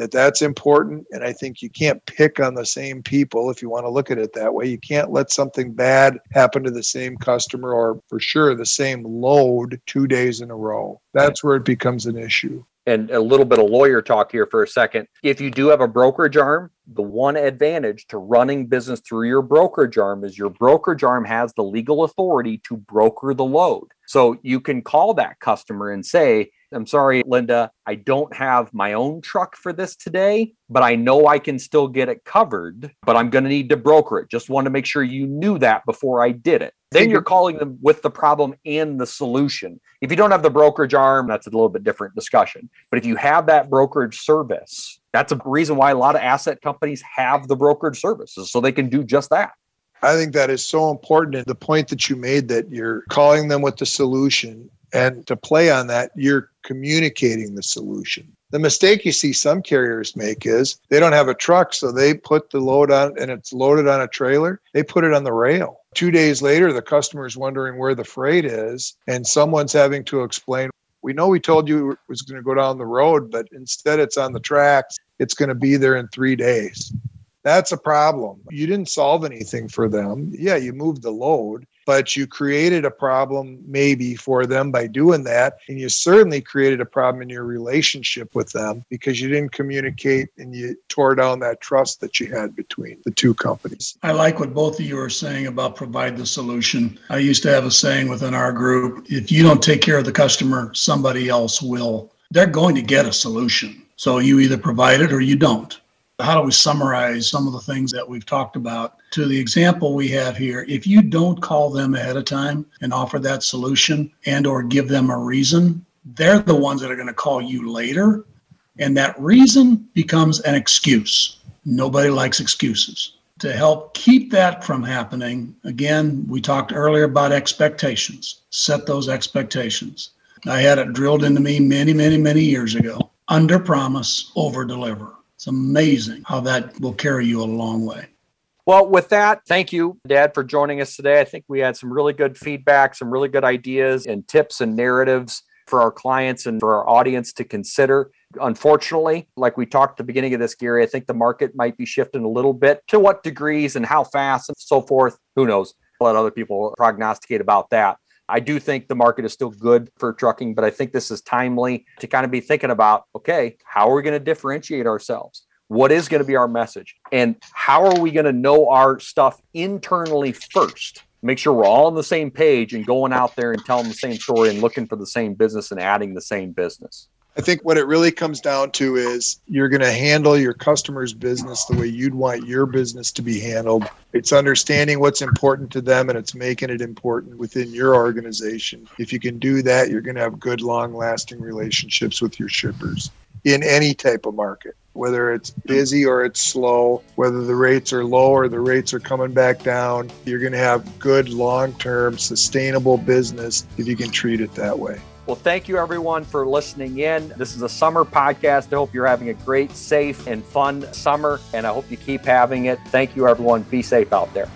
that 0.00 0.10
that's 0.10 0.40
important 0.40 1.06
and 1.10 1.22
i 1.22 1.30
think 1.32 1.60
you 1.60 1.68
can't 1.68 2.04
pick 2.06 2.40
on 2.40 2.54
the 2.54 2.64
same 2.64 3.02
people 3.02 3.50
if 3.50 3.60
you 3.60 3.68
want 3.68 3.84
to 3.84 3.90
look 3.90 4.10
at 4.10 4.18
it 4.18 4.32
that 4.32 4.54
way 4.54 4.66
you 4.66 4.78
can't 4.78 5.12
let 5.12 5.30
something 5.30 5.74
bad 5.74 6.18
happen 6.32 6.62
to 6.64 6.70
the 6.70 6.82
same 6.82 7.16
customer 7.18 7.74
or 7.74 8.00
for 8.08 8.18
sure 8.18 8.54
the 8.54 8.64
same 8.64 9.04
load 9.04 9.78
two 9.86 10.06
days 10.06 10.40
in 10.40 10.50
a 10.50 10.56
row 10.56 10.98
that's 11.12 11.44
where 11.44 11.56
it 11.56 11.66
becomes 11.66 12.06
an 12.06 12.16
issue 12.16 12.64
and 12.86 13.10
a 13.10 13.20
little 13.20 13.44
bit 13.44 13.58
of 13.58 13.68
lawyer 13.68 14.00
talk 14.00 14.32
here 14.32 14.46
for 14.46 14.62
a 14.62 14.66
second. 14.66 15.06
If 15.22 15.38
you 15.40 15.50
do 15.50 15.68
have 15.68 15.82
a 15.82 15.86
brokerage 15.86 16.38
arm, 16.38 16.70
the 16.86 17.02
one 17.02 17.36
advantage 17.36 18.06
to 18.08 18.16
running 18.16 18.66
business 18.66 19.00
through 19.00 19.28
your 19.28 19.42
brokerage 19.42 19.98
arm 19.98 20.24
is 20.24 20.38
your 20.38 20.48
brokerage 20.48 21.04
arm 21.04 21.24
has 21.26 21.52
the 21.52 21.62
legal 21.62 22.04
authority 22.04 22.58
to 22.64 22.78
broker 22.78 23.34
the 23.34 23.44
load. 23.44 23.88
So 24.06 24.38
you 24.42 24.60
can 24.60 24.82
call 24.82 25.12
that 25.14 25.38
customer 25.40 25.90
and 25.90 26.04
say, 26.04 26.50
I'm 26.72 26.86
sorry, 26.86 27.22
Linda, 27.26 27.70
I 27.86 27.96
don't 27.96 28.34
have 28.34 28.72
my 28.72 28.92
own 28.92 29.20
truck 29.20 29.56
for 29.56 29.72
this 29.72 29.96
today, 29.96 30.54
but 30.68 30.82
I 30.82 30.94
know 30.94 31.26
I 31.26 31.38
can 31.38 31.58
still 31.58 31.88
get 31.88 32.08
it 32.08 32.24
covered, 32.24 32.92
but 33.02 33.16
I'm 33.16 33.30
going 33.30 33.44
to 33.44 33.50
need 33.50 33.68
to 33.70 33.76
broker 33.76 34.18
it. 34.18 34.30
Just 34.30 34.48
want 34.48 34.66
to 34.66 34.70
make 34.70 34.86
sure 34.86 35.02
you 35.02 35.26
knew 35.26 35.58
that 35.58 35.84
before 35.84 36.22
I 36.22 36.30
did 36.30 36.62
it. 36.62 36.74
Then 36.92 37.10
you're 37.10 37.22
calling 37.22 37.56
them 37.56 37.78
with 37.80 38.02
the 38.02 38.10
problem 38.10 38.54
and 38.64 39.00
the 39.00 39.06
solution. 39.06 39.80
If 40.00 40.10
you 40.10 40.16
don't 40.16 40.32
have 40.32 40.42
the 40.42 40.50
brokerage 40.50 40.94
arm, 40.94 41.28
that's 41.28 41.46
a 41.46 41.50
little 41.50 41.68
bit 41.68 41.84
different 41.84 42.14
discussion. 42.14 42.68
But 42.90 42.98
if 42.98 43.06
you 43.06 43.16
have 43.16 43.46
that 43.46 43.70
brokerage 43.70 44.18
service, 44.18 45.00
that's 45.12 45.32
a 45.32 45.40
reason 45.44 45.76
why 45.76 45.92
a 45.92 45.96
lot 45.96 46.16
of 46.16 46.22
asset 46.22 46.60
companies 46.60 47.02
have 47.16 47.48
the 47.48 47.56
brokerage 47.56 48.00
services 48.00 48.50
so 48.50 48.60
they 48.60 48.72
can 48.72 48.88
do 48.88 49.04
just 49.04 49.30
that. 49.30 49.52
I 50.02 50.14
think 50.14 50.32
that 50.32 50.50
is 50.50 50.64
so 50.64 50.90
important. 50.90 51.36
And 51.36 51.46
the 51.46 51.54
point 51.54 51.88
that 51.88 52.08
you 52.08 52.16
made 52.16 52.48
that 52.48 52.70
you're 52.70 53.02
calling 53.10 53.48
them 53.48 53.62
with 53.62 53.76
the 53.76 53.86
solution 53.86 54.70
and 54.92 55.26
to 55.26 55.36
play 55.36 55.70
on 55.70 55.86
that, 55.88 56.10
you're 56.14 56.50
communicating 56.62 57.54
the 57.54 57.62
solution. 57.62 58.30
The 58.50 58.58
mistake 58.58 59.04
you 59.04 59.12
see 59.12 59.32
some 59.32 59.62
carriers 59.62 60.16
make 60.16 60.44
is 60.44 60.80
they 60.88 60.98
don't 60.98 61.12
have 61.12 61.28
a 61.28 61.34
truck, 61.34 61.72
so 61.72 61.92
they 61.92 62.14
put 62.14 62.50
the 62.50 62.58
load 62.58 62.90
on 62.90 63.16
and 63.18 63.30
it's 63.30 63.52
loaded 63.52 63.86
on 63.86 64.00
a 64.00 64.08
trailer. 64.08 64.60
They 64.72 64.82
put 64.82 65.04
it 65.04 65.14
on 65.14 65.22
the 65.22 65.32
rail. 65.32 65.80
Two 65.94 66.10
days 66.10 66.42
later, 66.42 66.72
the 66.72 66.82
customer 66.82 67.26
is 67.26 67.36
wondering 67.36 67.78
where 67.78 67.94
the 67.94 68.04
freight 68.04 68.44
is, 68.44 68.96
and 69.06 69.26
someone's 69.26 69.72
having 69.72 70.04
to 70.04 70.22
explain, 70.22 70.70
we 71.02 71.12
know 71.12 71.28
we 71.28 71.40
told 71.40 71.68
you 71.68 71.92
it 71.92 71.98
was 72.08 72.22
going 72.22 72.40
to 72.40 72.44
go 72.44 72.54
down 72.54 72.78
the 72.78 72.86
road, 72.86 73.30
but 73.30 73.46
instead 73.52 74.00
it's 74.00 74.16
on 74.16 74.32
the 74.32 74.40
tracks. 74.40 74.96
It's 75.18 75.34
going 75.34 75.48
to 75.48 75.54
be 75.54 75.76
there 75.76 75.96
in 75.96 76.08
three 76.08 76.36
days. 76.36 76.92
That's 77.42 77.72
a 77.72 77.76
problem. 77.76 78.40
You 78.50 78.66
didn't 78.66 78.88
solve 78.88 79.24
anything 79.24 79.68
for 79.68 79.88
them. 79.88 80.30
Yeah, 80.36 80.56
you 80.56 80.72
moved 80.72 81.02
the 81.02 81.10
load, 81.10 81.66
but 81.90 82.14
you 82.14 82.24
created 82.24 82.84
a 82.84 82.90
problem 82.90 83.58
maybe 83.66 84.14
for 84.14 84.46
them 84.46 84.70
by 84.70 84.86
doing 84.86 85.24
that. 85.24 85.54
And 85.68 85.76
you 85.76 85.88
certainly 85.88 86.40
created 86.40 86.80
a 86.80 86.86
problem 86.86 87.20
in 87.20 87.28
your 87.28 87.42
relationship 87.42 88.32
with 88.32 88.52
them 88.52 88.84
because 88.90 89.20
you 89.20 89.28
didn't 89.28 89.50
communicate 89.50 90.28
and 90.38 90.54
you 90.54 90.76
tore 90.88 91.16
down 91.16 91.40
that 91.40 91.60
trust 91.60 92.00
that 92.02 92.20
you 92.20 92.32
had 92.32 92.54
between 92.54 93.02
the 93.04 93.10
two 93.10 93.34
companies. 93.34 93.98
I 94.04 94.12
like 94.12 94.38
what 94.38 94.54
both 94.54 94.78
of 94.78 94.86
you 94.86 95.00
are 95.00 95.10
saying 95.10 95.48
about 95.48 95.74
provide 95.74 96.16
the 96.16 96.26
solution. 96.26 96.96
I 97.08 97.18
used 97.18 97.42
to 97.42 97.50
have 97.50 97.64
a 97.64 97.72
saying 97.72 98.06
within 98.06 98.34
our 98.34 98.52
group 98.52 99.06
if 99.10 99.32
you 99.32 99.42
don't 99.42 99.60
take 99.60 99.82
care 99.82 99.98
of 99.98 100.04
the 100.04 100.12
customer, 100.12 100.72
somebody 100.74 101.28
else 101.28 101.60
will. 101.60 102.12
They're 102.30 102.46
going 102.46 102.76
to 102.76 102.82
get 102.82 103.04
a 103.04 103.12
solution. 103.12 103.82
So 103.96 104.20
you 104.20 104.38
either 104.38 104.56
provide 104.56 105.00
it 105.00 105.12
or 105.12 105.20
you 105.20 105.34
don't 105.34 105.80
how 106.20 106.40
do 106.40 106.46
we 106.46 106.52
summarize 106.52 107.28
some 107.28 107.46
of 107.46 107.52
the 107.52 107.60
things 107.60 107.90
that 107.92 108.08
we've 108.08 108.26
talked 108.26 108.56
about? 108.56 108.96
To 109.12 109.26
the 109.26 109.38
example 109.38 109.94
we 109.94 110.08
have 110.08 110.36
here 110.36 110.64
if 110.68 110.86
you 110.86 111.02
don't 111.02 111.40
call 111.40 111.70
them 111.70 111.94
ahead 111.94 112.16
of 112.16 112.24
time 112.24 112.66
and 112.80 112.92
offer 112.92 113.18
that 113.18 113.42
solution 113.42 114.12
and 114.26 114.46
or 114.46 114.62
give 114.62 114.88
them 114.88 115.10
a 115.10 115.18
reason 115.18 115.84
they're 116.04 116.38
the 116.38 116.54
ones 116.54 116.80
that 116.80 116.90
are 116.90 116.96
going 116.96 117.06
to 117.06 117.14
call 117.14 117.42
you 117.42 117.70
later. 117.70 118.24
And 118.78 118.96
that 118.96 119.20
reason 119.20 119.88
becomes 119.94 120.40
an 120.40 120.54
excuse. 120.54 121.38
Nobody 121.64 122.08
likes 122.08 122.40
excuses. 122.40 123.16
To 123.40 123.52
help 123.52 123.94
keep 123.94 124.30
that 124.32 124.64
from 124.64 124.82
happening 124.82 125.54
again 125.64 126.26
we 126.28 126.40
talked 126.40 126.72
earlier 126.72 127.04
about 127.04 127.32
expectations. 127.32 128.42
Set 128.50 128.86
those 128.86 129.08
expectations. 129.08 130.10
I 130.46 130.60
had 130.60 130.78
it 130.78 130.92
drilled 130.92 131.24
into 131.24 131.40
me 131.40 131.58
many 131.60 131.92
many 131.92 132.18
many 132.18 132.42
years 132.42 132.74
ago. 132.74 133.10
Under 133.28 133.58
promise 133.58 134.30
over 134.36 134.64
deliver 134.64 135.14
it's 135.40 135.46
amazing 135.46 136.22
how 136.26 136.38
that 136.40 136.78
will 136.80 136.92
carry 136.92 137.24
you 137.24 137.42
a 137.42 137.44
long 137.44 137.86
way. 137.86 138.08
Well, 138.66 138.86
with 138.86 139.08
that, 139.08 139.40
thank 139.48 139.72
you, 139.72 139.98
Dad, 140.06 140.34
for 140.34 140.44
joining 140.44 140.82
us 140.82 140.96
today. 140.96 141.18
I 141.18 141.24
think 141.24 141.46
we 141.48 141.60
had 141.60 141.78
some 141.78 141.90
really 141.90 142.12
good 142.12 142.36
feedback, 142.36 142.94
some 142.94 143.10
really 143.10 143.30
good 143.30 143.42
ideas 143.42 144.04
and 144.04 144.28
tips 144.28 144.60
and 144.60 144.76
narratives 144.76 145.42
for 145.66 145.80
our 145.80 145.90
clients 145.90 146.44
and 146.44 146.60
for 146.60 146.74
our 146.74 146.86
audience 146.86 147.32
to 147.32 147.44
consider. 147.44 148.10
Unfortunately, 148.38 149.28
like 149.34 149.56
we 149.56 149.64
talked 149.64 149.92
at 149.92 149.96
the 149.96 150.04
beginning 150.04 150.34
of 150.34 150.40
this, 150.40 150.54
Gary, 150.54 150.82
I 150.82 150.86
think 150.86 151.06
the 151.06 151.14
market 151.14 151.56
might 151.56 151.78
be 151.78 151.86
shifting 151.86 152.22
a 152.22 152.28
little 152.28 152.52
bit. 152.52 152.82
To 152.88 153.00
what 153.00 153.22
degrees 153.22 153.76
and 153.76 153.86
how 153.86 154.04
fast 154.04 154.50
and 154.50 154.56
so 154.58 154.82
forth, 154.82 155.16
who 155.36 155.46
knows? 155.46 155.72
Let 156.02 156.16
other 156.16 156.30
people 156.30 156.74
prognosticate 156.76 157.40
about 157.40 157.70
that. 157.70 157.96
I 158.30 158.40
do 158.40 158.60
think 158.60 158.88
the 158.88 158.94
market 158.94 159.24
is 159.24 159.32
still 159.32 159.50
good 159.50 159.90
for 159.98 160.12
trucking, 160.12 160.54
but 160.54 160.64
I 160.64 160.70
think 160.70 160.92
this 160.92 161.10
is 161.10 161.20
timely 161.20 161.84
to 161.98 162.06
kind 162.06 162.24
of 162.24 162.30
be 162.30 162.40
thinking 162.40 162.70
about 162.70 163.04
okay, 163.16 163.56
how 163.64 163.90
are 163.90 163.94
we 163.94 164.02
going 164.02 164.18
to 164.18 164.24
differentiate 164.24 164.86
ourselves? 164.86 165.46
What 165.68 165.92
is 165.92 166.08
going 166.08 166.20
to 166.20 166.26
be 166.26 166.36
our 166.36 166.48
message? 166.48 166.96
And 167.12 167.36
how 167.52 167.86
are 167.86 168.00
we 168.00 168.10
going 168.10 168.26
to 168.26 168.32
know 168.32 168.70
our 168.70 168.98
stuff 168.98 169.40
internally 169.54 170.32
first? 170.32 171.04
Make 171.22 171.38
sure 171.38 171.52
we're 171.52 171.66
all 171.66 171.86
on 171.86 171.94
the 171.94 172.02
same 172.02 172.30
page 172.30 172.72
and 172.72 172.86
going 172.86 173.12
out 173.12 173.36
there 173.36 173.52
and 173.52 173.62
telling 173.64 173.88
the 173.88 173.94
same 173.94 174.14
story 174.14 174.48
and 174.48 174.62
looking 174.62 174.86
for 174.86 174.96
the 174.96 175.06
same 175.06 175.34
business 175.34 175.70
and 175.70 175.78
adding 175.78 176.14
the 176.14 176.22
same 176.22 176.52
business. 176.52 177.08
I 177.36 177.42
think 177.42 177.64
what 177.64 177.78
it 177.78 177.86
really 177.86 178.10
comes 178.10 178.40
down 178.40 178.72
to 178.72 178.96
is 178.96 179.40
you're 179.46 179.68
going 179.68 179.82
to 179.82 179.92
handle 179.92 180.36
your 180.36 180.52
customer's 180.52 181.14
business 181.14 181.64
the 181.64 181.76
way 181.76 181.86
you'd 181.86 182.14
want 182.14 182.46
your 182.46 182.66
business 182.66 183.12
to 183.12 183.22
be 183.22 183.38
handled. 183.38 183.84
It's 184.12 184.32
understanding 184.32 184.98
what's 184.98 185.22
important 185.22 185.70
to 185.72 185.80
them 185.80 186.08
and 186.08 186.18
it's 186.18 186.34
making 186.34 186.70
it 186.70 186.80
important 186.80 187.38
within 187.38 187.72
your 187.72 187.94
organization. 187.94 188.88
If 188.98 189.12
you 189.12 189.20
can 189.20 189.38
do 189.38 189.62
that, 189.62 189.90
you're 189.90 190.00
going 190.00 190.16
to 190.16 190.22
have 190.22 190.40
good, 190.40 190.60
long 190.60 190.92
lasting 190.92 191.40
relationships 191.40 192.20
with 192.20 192.40
your 192.40 192.48
shippers 192.48 193.10
in 193.44 193.62
any 193.62 193.94
type 193.94 194.26
of 194.26 194.34
market, 194.34 194.74
whether 194.94 195.32
it's 195.32 195.50
busy 195.50 196.04
or 196.04 196.24
it's 196.24 196.40
slow, 196.40 197.02
whether 197.14 197.44
the 197.44 197.54
rates 197.54 197.92
are 197.92 198.04
low 198.04 198.32
or 198.32 198.48
the 198.48 198.60
rates 198.60 198.92
are 198.92 199.00
coming 199.00 199.32
back 199.32 199.62
down. 199.62 200.10
You're 200.24 200.40
going 200.40 200.52
to 200.52 200.58
have 200.58 200.98
good, 200.98 201.28
long 201.28 201.72
term, 201.74 202.18
sustainable 202.18 202.98
business 202.98 203.66
if 203.78 203.86
you 203.86 203.96
can 203.96 204.10
treat 204.10 204.40
it 204.40 204.52
that 204.56 204.78
way. 204.78 205.00
Well, 205.26 205.36
thank 205.36 205.68
you 205.68 205.78
everyone 205.78 206.24
for 206.24 206.46
listening 206.46 206.98
in. 206.98 207.28
This 207.36 207.54
is 207.54 207.62
a 207.62 207.68
summer 207.68 208.04
podcast. 208.04 208.72
I 208.72 208.76
hope 208.76 208.92
you're 208.94 209.06
having 209.06 209.28
a 209.28 209.34
great, 209.34 209.70
safe, 209.72 210.26
and 210.26 210.42
fun 210.42 210.90
summer, 210.92 211.40
and 211.52 211.66
I 211.66 211.72
hope 211.72 211.90
you 211.90 211.96
keep 211.96 212.24
having 212.24 212.64
it. 212.64 212.78
Thank 212.88 213.14
you, 213.14 213.28
everyone. 213.28 213.62
Be 213.64 213.82
safe 213.82 214.12
out 214.12 214.32
there. 214.34 214.48